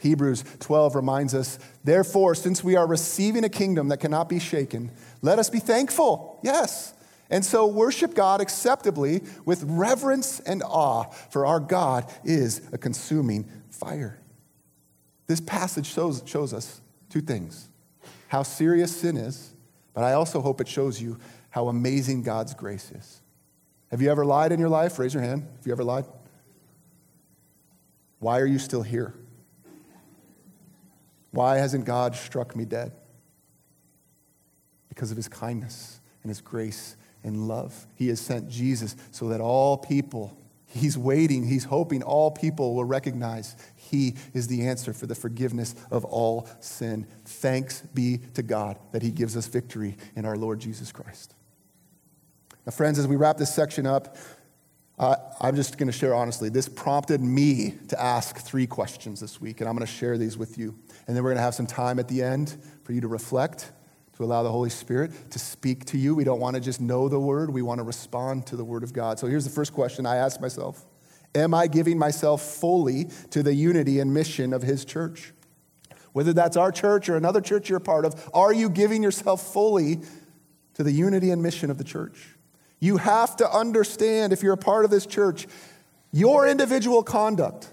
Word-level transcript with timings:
Hebrews 0.00 0.44
12 0.58 0.96
reminds 0.96 1.32
us, 1.32 1.58
therefore, 1.84 2.34
since 2.34 2.64
we 2.64 2.74
are 2.74 2.86
receiving 2.86 3.44
a 3.44 3.48
kingdom 3.48 3.88
that 3.88 3.98
cannot 3.98 4.28
be 4.28 4.40
shaken, 4.40 4.90
let 5.22 5.38
us 5.38 5.48
be 5.48 5.60
thankful. 5.60 6.40
Yes. 6.42 6.92
And 7.30 7.44
so 7.44 7.66
worship 7.66 8.14
God 8.14 8.40
acceptably 8.42 9.22
with 9.46 9.62
reverence 9.64 10.40
and 10.40 10.62
awe, 10.62 11.04
for 11.30 11.46
our 11.46 11.60
God 11.60 12.12
is 12.24 12.60
a 12.72 12.78
consuming 12.78 13.48
fire. 13.70 14.18
This 15.28 15.40
passage 15.40 15.86
shows, 15.86 16.22
shows 16.26 16.52
us 16.52 16.82
two 17.08 17.22
things 17.22 17.68
how 18.28 18.42
serious 18.42 18.94
sin 18.94 19.16
is, 19.16 19.54
but 19.94 20.04
I 20.04 20.14
also 20.14 20.40
hope 20.40 20.60
it 20.60 20.68
shows 20.68 21.00
you 21.00 21.18
how 21.50 21.68
amazing 21.68 22.22
God's 22.22 22.54
grace 22.54 22.90
is. 22.90 23.21
Have 23.92 24.00
you 24.00 24.10
ever 24.10 24.24
lied 24.24 24.52
in 24.52 24.58
your 24.58 24.70
life? 24.70 24.98
Raise 24.98 25.12
your 25.12 25.22
hand 25.22 25.46
Have 25.58 25.66
you 25.66 25.72
ever 25.72 25.84
lied. 25.84 26.06
Why 28.18 28.40
are 28.40 28.46
you 28.46 28.58
still 28.58 28.82
here? 28.82 29.14
Why 31.30 31.58
hasn't 31.58 31.84
God 31.84 32.16
struck 32.16 32.56
me 32.56 32.64
dead? 32.64 32.92
Because 34.88 35.10
of 35.10 35.16
his 35.16 35.28
kindness 35.28 36.00
and 36.22 36.30
his 36.30 36.40
grace 36.40 36.96
and 37.22 37.48
love. 37.48 37.86
He 37.94 38.08
has 38.08 38.20
sent 38.20 38.48
Jesus 38.48 38.96
so 39.10 39.28
that 39.28 39.40
all 39.40 39.76
people, 39.76 40.38
he's 40.66 40.96
waiting, 40.96 41.46
he's 41.46 41.64
hoping 41.64 42.02
all 42.02 42.30
people 42.30 42.74
will 42.74 42.84
recognize 42.84 43.56
he 43.76 44.14
is 44.32 44.46
the 44.46 44.66
answer 44.68 44.92
for 44.92 45.06
the 45.06 45.14
forgiveness 45.14 45.74
of 45.90 46.04
all 46.06 46.48
sin. 46.60 47.06
Thanks 47.24 47.82
be 47.92 48.20
to 48.34 48.42
God 48.42 48.78
that 48.92 49.02
he 49.02 49.10
gives 49.10 49.36
us 49.36 49.46
victory 49.46 49.96
in 50.16 50.24
our 50.24 50.36
Lord 50.36 50.60
Jesus 50.60 50.92
Christ. 50.92 51.34
Now, 52.64 52.70
friends, 52.70 52.98
as 52.98 53.08
we 53.08 53.16
wrap 53.16 53.38
this 53.38 53.52
section 53.52 53.86
up, 53.86 54.16
uh, 54.98 55.16
I'm 55.40 55.56
just 55.56 55.78
going 55.78 55.90
to 55.90 55.92
share 55.92 56.14
honestly. 56.14 56.48
This 56.48 56.68
prompted 56.68 57.20
me 57.20 57.74
to 57.88 58.00
ask 58.00 58.36
three 58.36 58.66
questions 58.66 59.20
this 59.20 59.40
week, 59.40 59.60
and 59.60 59.68
I'm 59.68 59.74
going 59.74 59.86
to 59.86 59.92
share 59.92 60.16
these 60.16 60.38
with 60.38 60.58
you. 60.58 60.78
And 61.06 61.16
then 61.16 61.24
we're 61.24 61.30
going 61.30 61.38
to 61.38 61.42
have 61.42 61.54
some 61.54 61.66
time 61.66 61.98
at 61.98 62.06
the 62.06 62.22
end 62.22 62.56
for 62.84 62.92
you 62.92 63.00
to 63.00 63.08
reflect, 63.08 63.72
to 64.16 64.24
allow 64.24 64.44
the 64.44 64.52
Holy 64.52 64.70
Spirit 64.70 65.10
to 65.30 65.38
speak 65.40 65.86
to 65.86 65.98
you. 65.98 66.14
We 66.14 66.22
don't 66.22 66.38
want 66.38 66.54
to 66.54 66.60
just 66.60 66.80
know 66.80 67.08
the 67.08 67.18
Word, 67.18 67.50
we 67.50 67.62
want 67.62 67.78
to 67.78 67.84
respond 67.84 68.46
to 68.46 68.56
the 68.56 68.64
Word 68.64 68.84
of 68.84 68.92
God. 68.92 69.18
So 69.18 69.26
here's 69.26 69.44
the 69.44 69.50
first 69.50 69.72
question 69.72 70.06
I 70.06 70.16
asked 70.16 70.40
myself 70.40 70.84
Am 71.34 71.54
I 71.54 71.66
giving 71.66 71.98
myself 71.98 72.42
fully 72.42 73.08
to 73.30 73.42
the 73.42 73.54
unity 73.54 73.98
and 73.98 74.14
mission 74.14 74.52
of 74.52 74.62
His 74.62 74.84
church? 74.84 75.32
Whether 76.12 76.34
that's 76.34 76.58
our 76.58 76.70
church 76.70 77.08
or 77.08 77.16
another 77.16 77.40
church 77.40 77.70
you're 77.70 77.80
part 77.80 78.04
of, 78.04 78.30
are 78.34 78.52
you 78.52 78.68
giving 78.68 79.02
yourself 79.02 79.52
fully 79.52 80.02
to 80.74 80.82
the 80.84 80.92
unity 80.92 81.30
and 81.30 81.42
mission 81.42 81.70
of 81.70 81.78
the 81.78 81.84
church? 81.84 82.36
You 82.82 82.96
have 82.96 83.36
to 83.36 83.48
understand, 83.48 84.32
if 84.32 84.42
you're 84.42 84.54
a 84.54 84.58
part 84.58 84.84
of 84.84 84.90
this 84.90 85.06
church, 85.06 85.46
your 86.10 86.48
individual 86.48 87.04
conduct 87.04 87.72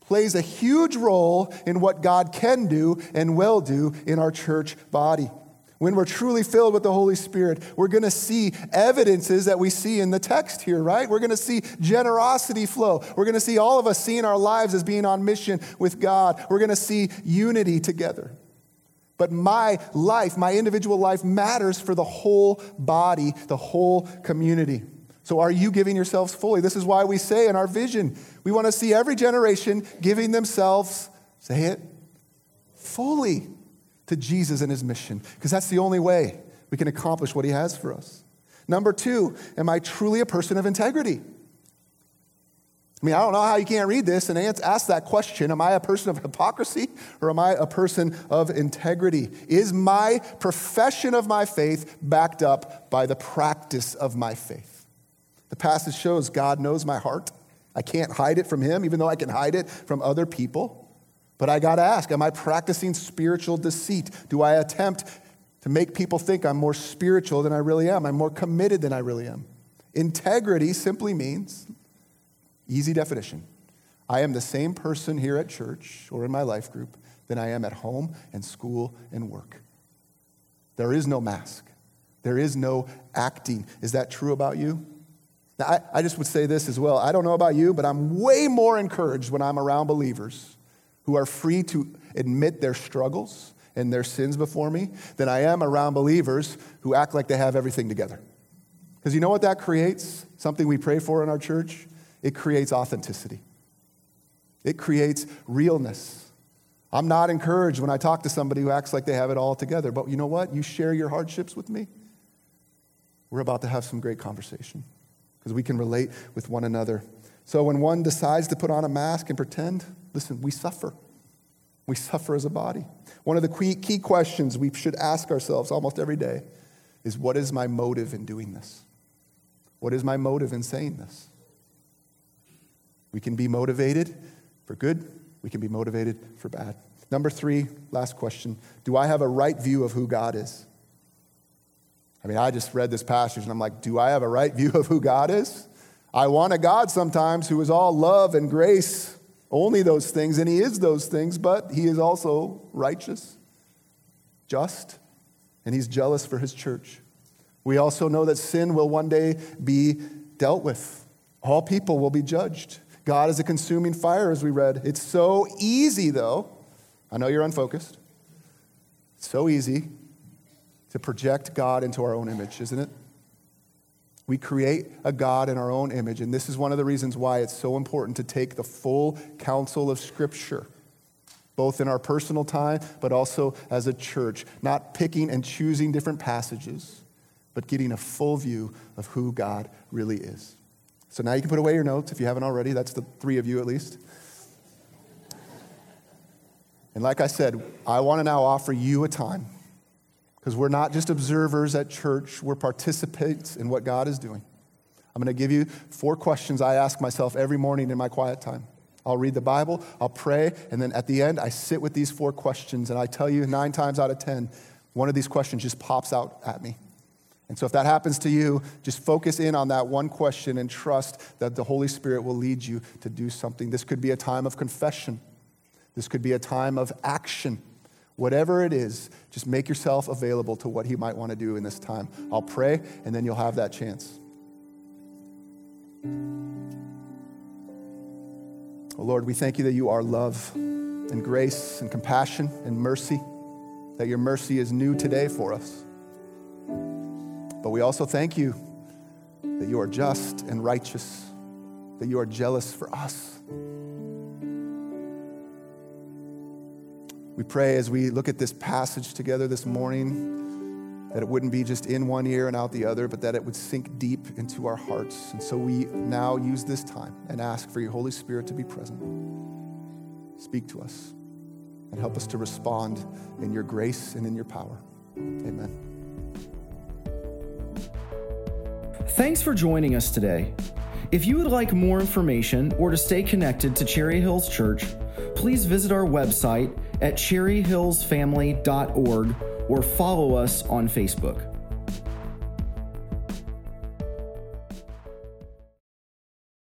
plays 0.00 0.34
a 0.34 0.40
huge 0.40 0.96
role 0.96 1.52
in 1.66 1.80
what 1.80 2.00
God 2.00 2.32
can 2.32 2.66
do 2.66 2.96
and 3.12 3.36
will 3.36 3.60
do 3.60 3.92
in 4.06 4.18
our 4.18 4.30
church 4.30 4.74
body. 4.90 5.30
When 5.76 5.94
we're 5.94 6.06
truly 6.06 6.42
filled 6.42 6.72
with 6.72 6.82
the 6.82 6.94
Holy 6.94 7.14
Spirit, 7.14 7.62
we're 7.76 7.88
going 7.88 8.04
to 8.04 8.10
see 8.10 8.54
evidences 8.72 9.44
that 9.44 9.58
we 9.58 9.68
see 9.68 10.00
in 10.00 10.10
the 10.10 10.18
text 10.18 10.62
here, 10.62 10.82
right? 10.82 11.06
We're 11.06 11.18
going 11.18 11.28
to 11.28 11.36
see 11.36 11.60
generosity 11.78 12.64
flow. 12.64 13.04
We're 13.16 13.26
going 13.26 13.34
to 13.34 13.40
see 13.40 13.58
all 13.58 13.78
of 13.78 13.86
us 13.86 14.02
seeing 14.02 14.24
our 14.24 14.38
lives 14.38 14.72
as 14.72 14.82
being 14.82 15.04
on 15.04 15.26
mission 15.26 15.60
with 15.78 16.00
God. 16.00 16.42
We're 16.48 16.58
going 16.58 16.70
to 16.70 16.76
see 16.76 17.10
unity 17.22 17.80
together. 17.80 18.34
But 19.18 19.32
my 19.32 19.78
life, 19.94 20.36
my 20.36 20.54
individual 20.54 20.98
life, 20.98 21.24
matters 21.24 21.80
for 21.80 21.94
the 21.94 22.04
whole 22.04 22.62
body, 22.78 23.32
the 23.48 23.56
whole 23.56 24.02
community. 24.22 24.82
So, 25.22 25.40
are 25.40 25.50
you 25.50 25.72
giving 25.72 25.96
yourselves 25.96 26.34
fully? 26.34 26.60
This 26.60 26.76
is 26.76 26.84
why 26.84 27.04
we 27.04 27.18
say 27.18 27.48
in 27.48 27.56
our 27.56 27.66
vision, 27.66 28.16
we 28.44 28.52
want 28.52 28.66
to 28.66 28.72
see 28.72 28.94
every 28.94 29.16
generation 29.16 29.86
giving 30.00 30.30
themselves, 30.30 31.10
say 31.40 31.62
it, 31.62 31.80
fully 32.74 33.48
to 34.06 34.16
Jesus 34.16 34.60
and 34.60 34.70
his 34.70 34.84
mission, 34.84 35.20
because 35.34 35.50
that's 35.50 35.68
the 35.68 35.78
only 35.78 35.98
way 35.98 36.38
we 36.70 36.76
can 36.76 36.86
accomplish 36.86 37.34
what 37.34 37.44
he 37.44 37.50
has 37.50 37.76
for 37.76 37.92
us. 37.92 38.22
Number 38.68 38.92
two, 38.92 39.36
am 39.56 39.68
I 39.68 39.78
truly 39.78 40.20
a 40.20 40.26
person 40.26 40.58
of 40.58 40.66
integrity? 40.66 41.20
I 43.06 43.08
mean, 43.08 43.14
I 43.14 43.20
don't 43.20 43.34
know 43.34 43.42
how 43.42 43.54
you 43.54 43.64
can't 43.64 43.86
read 43.86 44.04
this 44.04 44.30
and 44.30 44.36
ask 44.36 44.88
that 44.88 45.04
question 45.04 45.52
Am 45.52 45.60
I 45.60 45.74
a 45.74 45.80
person 45.80 46.10
of 46.10 46.18
hypocrisy 46.18 46.88
or 47.20 47.30
am 47.30 47.38
I 47.38 47.52
a 47.52 47.64
person 47.64 48.16
of 48.30 48.50
integrity? 48.50 49.28
Is 49.46 49.72
my 49.72 50.20
profession 50.40 51.14
of 51.14 51.28
my 51.28 51.44
faith 51.44 51.98
backed 52.02 52.42
up 52.42 52.90
by 52.90 53.06
the 53.06 53.14
practice 53.14 53.94
of 53.94 54.16
my 54.16 54.34
faith? 54.34 54.86
The 55.50 55.56
passage 55.56 55.94
shows 55.94 56.30
God 56.30 56.58
knows 56.58 56.84
my 56.84 56.98
heart. 56.98 57.30
I 57.76 57.82
can't 57.82 58.10
hide 58.10 58.38
it 58.38 58.48
from 58.48 58.60
Him, 58.60 58.84
even 58.84 58.98
though 58.98 59.08
I 59.08 59.14
can 59.14 59.28
hide 59.28 59.54
it 59.54 59.70
from 59.70 60.02
other 60.02 60.26
people. 60.26 60.92
But 61.38 61.48
I 61.48 61.60
got 61.60 61.76
to 61.76 61.82
ask 61.82 62.10
Am 62.10 62.22
I 62.22 62.30
practicing 62.30 62.92
spiritual 62.92 63.56
deceit? 63.56 64.10
Do 64.28 64.42
I 64.42 64.54
attempt 64.54 65.04
to 65.60 65.68
make 65.68 65.94
people 65.94 66.18
think 66.18 66.44
I'm 66.44 66.56
more 66.56 66.74
spiritual 66.74 67.44
than 67.44 67.52
I 67.52 67.58
really 67.58 67.88
am? 67.88 68.04
I'm 68.04 68.16
more 68.16 68.30
committed 68.30 68.82
than 68.82 68.92
I 68.92 68.98
really 68.98 69.28
am. 69.28 69.44
Integrity 69.94 70.72
simply 70.72 71.14
means 71.14 71.68
Easy 72.68 72.92
definition. 72.92 73.46
I 74.08 74.20
am 74.20 74.32
the 74.32 74.40
same 74.40 74.74
person 74.74 75.18
here 75.18 75.36
at 75.36 75.48
church 75.48 76.08
or 76.10 76.24
in 76.24 76.30
my 76.30 76.42
life 76.42 76.70
group 76.70 76.96
than 77.28 77.38
I 77.38 77.50
am 77.50 77.64
at 77.64 77.72
home 77.72 78.14
and 78.32 78.44
school 78.44 78.94
and 79.12 79.30
work. 79.30 79.62
There 80.76 80.92
is 80.92 81.06
no 81.06 81.20
mask. 81.20 81.66
There 82.22 82.38
is 82.38 82.56
no 82.56 82.86
acting. 83.14 83.66
Is 83.82 83.92
that 83.92 84.10
true 84.10 84.32
about 84.32 84.56
you? 84.56 84.84
Now, 85.58 85.66
I, 85.66 85.80
I 85.94 86.02
just 86.02 86.18
would 86.18 86.26
say 86.26 86.46
this 86.46 86.68
as 86.68 86.78
well. 86.78 86.98
I 86.98 87.12
don't 87.12 87.24
know 87.24 87.34
about 87.34 87.54
you, 87.54 87.72
but 87.72 87.84
I'm 87.84 88.20
way 88.20 88.46
more 88.48 88.78
encouraged 88.78 89.30
when 89.30 89.42
I'm 89.42 89.58
around 89.58 89.86
believers 89.86 90.56
who 91.04 91.16
are 91.16 91.26
free 91.26 91.62
to 91.64 91.94
admit 92.14 92.60
their 92.60 92.74
struggles 92.74 93.54
and 93.74 93.92
their 93.92 94.04
sins 94.04 94.36
before 94.36 94.70
me 94.70 94.90
than 95.16 95.28
I 95.28 95.40
am 95.40 95.62
around 95.62 95.94
believers 95.94 96.58
who 96.80 96.94
act 96.94 97.14
like 97.14 97.28
they 97.28 97.36
have 97.36 97.56
everything 97.56 97.88
together. 97.88 98.20
Because 98.96 99.14
you 99.14 99.20
know 99.20 99.28
what 99.28 99.42
that 99.42 99.60
creates? 99.60 100.26
Something 100.36 100.66
we 100.66 100.78
pray 100.78 100.98
for 100.98 101.22
in 101.22 101.28
our 101.28 101.38
church? 101.38 101.86
It 102.26 102.34
creates 102.34 102.72
authenticity, 102.72 103.40
it 104.64 104.76
creates 104.76 105.26
realness. 105.46 106.32
I'm 106.92 107.06
not 107.06 107.30
encouraged 107.30 107.78
when 107.78 107.88
I 107.88 107.98
talk 107.98 108.24
to 108.24 108.28
somebody 108.28 108.62
who 108.62 108.70
acts 108.72 108.92
like 108.92 109.04
they 109.04 109.12
have 109.12 109.30
it 109.30 109.36
all 109.36 109.54
together, 109.54 109.92
but 109.92 110.08
you 110.08 110.16
know 110.16 110.26
what? 110.26 110.52
You 110.52 110.60
share 110.60 110.92
your 110.92 111.08
hardships 111.08 111.54
with 111.54 111.68
me. 111.68 111.86
We're 113.30 113.40
about 113.40 113.62
to 113.62 113.68
have 113.68 113.84
some 113.84 114.00
great 114.00 114.18
conversation 114.18 114.82
because 115.38 115.52
we 115.52 115.62
can 115.62 115.78
relate 115.78 116.10
with 116.34 116.48
one 116.48 116.64
another. 116.64 117.04
So 117.44 117.62
when 117.62 117.78
one 117.78 118.02
decides 118.02 118.48
to 118.48 118.56
put 118.56 118.72
on 118.72 118.84
a 118.84 118.88
mask 118.88 119.28
and 119.28 119.36
pretend, 119.36 119.84
listen, 120.12 120.40
we 120.40 120.50
suffer. 120.50 120.94
We 121.86 121.94
suffer 121.94 122.34
as 122.34 122.44
a 122.44 122.50
body. 122.50 122.86
One 123.22 123.36
of 123.36 123.44
the 123.44 123.76
key 123.80 123.98
questions 124.00 124.58
we 124.58 124.72
should 124.74 124.96
ask 124.96 125.30
ourselves 125.30 125.70
almost 125.70 126.00
every 126.00 126.16
day 126.16 126.42
is 127.04 127.16
what 127.16 127.36
is 127.36 127.52
my 127.52 127.68
motive 127.68 128.14
in 128.14 128.24
doing 128.24 128.52
this? 128.52 128.82
What 129.78 129.92
is 129.94 130.02
my 130.02 130.16
motive 130.16 130.52
in 130.52 130.64
saying 130.64 130.96
this? 130.96 131.28
We 133.16 133.20
can 133.20 133.34
be 133.34 133.48
motivated 133.48 134.14
for 134.66 134.74
good, 134.74 135.10
we 135.40 135.48
can 135.48 135.58
be 135.58 135.68
motivated 135.68 136.18
for 136.36 136.50
bad. 136.50 136.76
Number 137.10 137.30
three, 137.30 137.66
last 137.90 138.14
question 138.14 138.58
Do 138.84 138.94
I 138.94 139.06
have 139.06 139.22
a 139.22 139.26
right 139.26 139.58
view 139.58 139.84
of 139.84 139.92
who 139.92 140.06
God 140.06 140.34
is? 140.34 140.66
I 142.22 142.28
mean, 142.28 142.36
I 142.36 142.50
just 142.50 142.74
read 142.74 142.90
this 142.90 143.02
passage 143.02 143.44
and 143.44 143.50
I'm 143.50 143.58
like, 143.58 143.80
Do 143.80 143.98
I 143.98 144.10
have 144.10 144.22
a 144.22 144.28
right 144.28 144.52
view 144.52 144.70
of 144.74 144.88
who 144.88 145.00
God 145.00 145.30
is? 145.30 145.66
I 146.12 146.26
want 146.26 146.52
a 146.52 146.58
God 146.58 146.90
sometimes 146.90 147.48
who 147.48 147.58
is 147.62 147.70
all 147.70 147.96
love 147.96 148.34
and 148.34 148.50
grace, 148.50 149.18
only 149.50 149.80
those 149.80 150.10
things, 150.10 150.36
and 150.36 150.46
He 150.46 150.58
is 150.58 150.78
those 150.80 151.06
things, 151.06 151.38
but 151.38 151.72
He 151.72 151.86
is 151.86 151.98
also 151.98 152.68
righteous, 152.74 153.38
just, 154.46 154.98
and 155.64 155.74
He's 155.74 155.88
jealous 155.88 156.26
for 156.26 156.36
His 156.36 156.52
church. 156.52 157.00
We 157.64 157.78
also 157.78 158.10
know 158.10 158.26
that 158.26 158.36
sin 158.36 158.74
will 158.74 158.90
one 158.90 159.08
day 159.08 159.40
be 159.64 159.94
dealt 160.36 160.62
with, 160.62 161.06
all 161.40 161.62
people 161.62 161.98
will 161.98 162.10
be 162.10 162.22
judged. 162.22 162.80
God 163.06 163.30
is 163.30 163.38
a 163.38 163.44
consuming 163.44 163.94
fire, 163.94 164.32
as 164.32 164.42
we 164.42 164.50
read. 164.50 164.82
It's 164.84 165.00
so 165.00 165.46
easy, 165.58 166.10
though. 166.10 166.50
I 167.10 167.18
know 167.18 167.28
you're 167.28 167.44
unfocused. 167.44 167.98
It's 169.16 169.30
so 169.30 169.48
easy 169.48 169.88
to 170.90 170.98
project 170.98 171.54
God 171.54 171.84
into 171.84 172.02
our 172.02 172.14
own 172.14 172.28
image, 172.28 172.60
isn't 172.60 172.78
it? 172.78 172.88
We 174.26 174.36
create 174.38 174.88
a 175.04 175.12
God 175.12 175.48
in 175.48 175.56
our 175.56 175.70
own 175.70 175.92
image, 175.92 176.20
and 176.20 176.34
this 176.34 176.48
is 176.48 176.58
one 176.58 176.72
of 176.72 176.78
the 176.78 176.84
reasons 176.84 177.16
why 177.16 177.42
it's 177.42 177.56
so 177.56 177.76
important 177.76 178.16
to 178.16 178.24
take 178.24 178.56
the 178.56 178.64
full 178.64 179.16
counsel 179.38 179.88
of 179.88 180.00
Scripture, 180.00 180.66
both 181.54 181.80
in 181.80 181.86
our 181.86 182.00
personal 182.00 182.44
time, 182.44 182.80
but 183.00 183.12
also 183.12 183.54
as 183.70 183.86
a 183.86 183.94
church, 183.94 184.44
not 184.62 184.94
picking 184.94 185.30
and 185.30 185.44
choosing 185.44 185.92
different 185.92 186.18
passages, 186.18 187.04
but 187.54 187.68
getting 187.68 187.92
a 187.92 187.96
full 187.96 188.36
view 188.36 188.74
of 188.96 189.06
who 189.06 189.30
God 189.30 189.70
really 189.92 190.16
is. 190.16 190.55
So 191.16 191.22
now 191.22 191.32
you 191.32 191.40
can 191.40 191.48
put 191.48 191.58
away 191.58 191.72
your 191.72 191.82
notes 191.82 192.12
if 192.12 192.20
you 192.20 192.26
haven't 192.26 192.42
already. 192.42 192.74
That's 192.74 192.92
the 192.92 193.00
three 193.20 193.38
of 193.38 193.46
you 193.46 193.58
at 193.58 193.64
least. 193.64 193.96
And 196.94 197.02
like 197.02 197.22
I 197.22 197.26
said, 197.26 197.58
I 197.86 198.00
want 198.00 198.18
to 198.18 198.22
now 198.22 198.42
offer 198.42 198.70
you 198.70 199.02
a 199.04 199.08
time 199.08 199.46
because 200.38 200.54
we're 200.54 200.68
not 200.68 200.92
just 200.92 201.08
observers 201.08 201.74
at 201.74 201.88
church, 201.88 202.42
we're 202.42 202.54
participants 202.54 203.56
in 203.56 203.70
what 203.70 203.82
God 203.82 204.08
is 204.08 204.18
doing. 204.18 204.42
I'm 205.14 205.22
going 205.22 205.34
to 205.34 205.38
give 205.38 205.50
you 205.50 205.64
four 205.88 206.16
questions 206.16 206.60
I 206.60 206.74
ask 206.74 207.00
myself 207.00 207.34
every 207.34 207.56
morning 207.56 207.90
in 207.90 207.96
my 207.96 208.10
quiet 208.10 208.42
time. 208.42 208.66
I'll 209.06 209.16
read 209.16 209.32
the 209.32 209.40
Bible, 209.40 209.82
I'll 209.98 210.10
pray, 210.10 210.52
and 210.70 210.82
then 210.82 210.92
at 210.92 211.06
the 211.06 211.22
end, 211.22 211.40
I 211.40 211.48
sit 211.48 211.80
with 211.80 211.94
these 211.94 212.10
four 212.10 212.30
questions. 212.30 212.90
And 212.90 212.98
I 212.98 213.06
tell 213.06 213.30
you, 213.30 213.46
nine 213.46 213.72
times 213.72 213.98
out 213.98 214.10
of 214.10 214.18
10, 214.18 214.50
one 214.92 215.08
of 215.08 215.14
these 215.14 215.28
questions 215.28 215.62
just 215.62 215.78
pops 215.78 216.12
out 216.12 216.40
at 216.44 216.62
me. 216.62 216.76
And 217.48 217.56
so, 217.56 217.64
if 217.64 217.72
that 217.72 217.86
happens 217.86 218.18
to 218.20 218.28
you, 218.28 218.60
just 218.82 219.04
focus 219.04 219.38
in 219.38 219.54
on 219.54 219.68
that 219.68 219.86
one 219.86 220.08
question 220.08 220.58
and 220.58 220.68
trust 220.68 221.38
that 221.38 221.54
the 221.54 221.62
Holy 221.62 221.86
Spirit 221.86 222.22
will 222.22 222.34
lead 222.34 222.64
you 222.64 222.80
to 223.00 223.08
do 223.08 223.30
something. 223.30 223.70
This 223.70 223.84
could 223.84 224.00
be 224.00 224.10
a 224.10 224.16
time 224.16 224.46
of 224.46 224.56
confession, 224.56 225.20
this 225.94 226.08
could 226.08 226.22
be 226.22 226.32
a 226.32 226.38
time 226.38 226.78
of 226.78 226.92
action. 227.04 227.62
Whatever 228.16 228.64
it 228.64 228.72
is, 228.72 229.10
just 229.30 229.46
make 229.46 229.68
yourself 229.68 230.08
available 230.08 230.56
to 230.56 230.70
what 230.70 230.86
He 230.86 230.96
might 230.96 231.14
want 231.14 231.30
to 231.30 231.36
do 231.36 231.56
in 231.56 231.62
this 231.62 231.78
time. 231.78 232.08
I'll 232.32 232.40
pray, 232.40 232.80
and 233.04 233.14
then 233.14 233.26
you'll 233.26 233.34
have 233.34 233.56
that 233.56 233.72
chance. 233.72 234.18
Oh 238.98 239.02
Lord, 239.02 239.26
we 239.26 239.34
thank 239.34 239.58
you 239.58 239.64
that 239.64 239.74
you 239.74 239.90
are 239.90 240.02
love 240.02 240.50
and 240.54 241.22
grace 241.22 241.82
and 241.82 241.90
compassion 241.90 242.50
and 242.64 242.78
mercy, 242.78 243.20
that 243.98 244.08
your 244.08 244.18
mercy 244.18 244.58
is 244.58 244.72
new 244.72 244.94
today 244.94 245.28
for 245.28 245.52
us. 245.52 245.85
But 247.66 247.70
we 247.70 247.80
also 247.80 248.06
thank 248.06 248.38
you 248.38 248.54
that 249.42 249.66
you 249.66 249.80
are 249.80 249.88
just 249.88 250.42
and 250.42 250.62
righteous, 250.62 251.24
that 251.98 252.06
you 252.06 252.20
are 252.20 252.24
jealous 252.24 252.72
for 252.72 252.94
us. 252.94 253.42
We 257.36 257.42
pray 257.42 257.74
as 257.74 257.90
we 257.90 258.10
look 258.10 258.28
at 258.28 258.38
this 258.38 258.52
passage 258.52 259.14
together 259.14 259.48
this 259.48 259.66
morning 259.66 261.10
that 261.12 261.24
it 261.24 261.28
wouldn't 261.28 261.50
be 261.50 261.64
just 261.64 261.86
in 261.86 262.06
one 262.06 262.28
ear 262.28 262.46
and 262.46 262.56
out 262.56 262.70
the 262.70 262.84
other, 262.84 263.08
but 263.08 263.20
that 263.22 263.34
it 263.34 263.44
would 263.44 263.56
sink 263.56 263.98
deep 263.98 264.38
into 264.38 264.68
our 264.68 264.76
hearts. 264.76 265.32
And 265.32 265.42
so 265.42 265.56
we 265.56 265.86
now 265.86 266.36
use 266.36 266.62
this 266.62 266.84
time 266.84 267.16
and 267.28 267.40
ask 267.40 267.68
for 267.68 267.80
your 267.80 267.90
Holy 267.90 268.12
Spirit 268.12 268.46
to 268.46 268.54
be 268.54 268.62
present. 268.62 269.02
Speak 270.40 270.68
to 270.68 270.82
us 270.82 271.14
and 271.90 271.98
help 271.98 272.16
us 272.16 272.28
to 272.28 272.38
respond 272.38 273.04
in 273.42 273.52
your 273.52 273.64
grace 273.64 274.14
and 274.14 274.24
in 274.24 274.36
your 274.36 274.44
power. 274.44 274.80
Amen. 275.18 275.95
Thanks 279.10 279.40
for 279.40 279.54
joining 279.54 279.94
us 279.94 280.10
today. 280.10 280.52
If 281.12 281.26
you 281.26 281.38
would 281.38 281.46
like 281.46 281.72
more 281.72 282.00
information 282.00 282.74
or 282.78 282.90
to 282.90 282.96
stay 282.96 283.22
connected 283.22 283.76
to 283.76 283.84
Cherry 283.84 284.20
Hills 284.20 284.48
Church, 284.48 284.84
please 285.36 285.64
visit 285.64 285.92
our 285.92 286.04
website 286.04 286.76
at 287.00 287.14
cherryhillsfamily.org 287.14 289.36
or 289.68 289.82
follow 289.82 290.34
us 290.34 290.66
on 290.66 290.88
Facebook. 290.88 291.55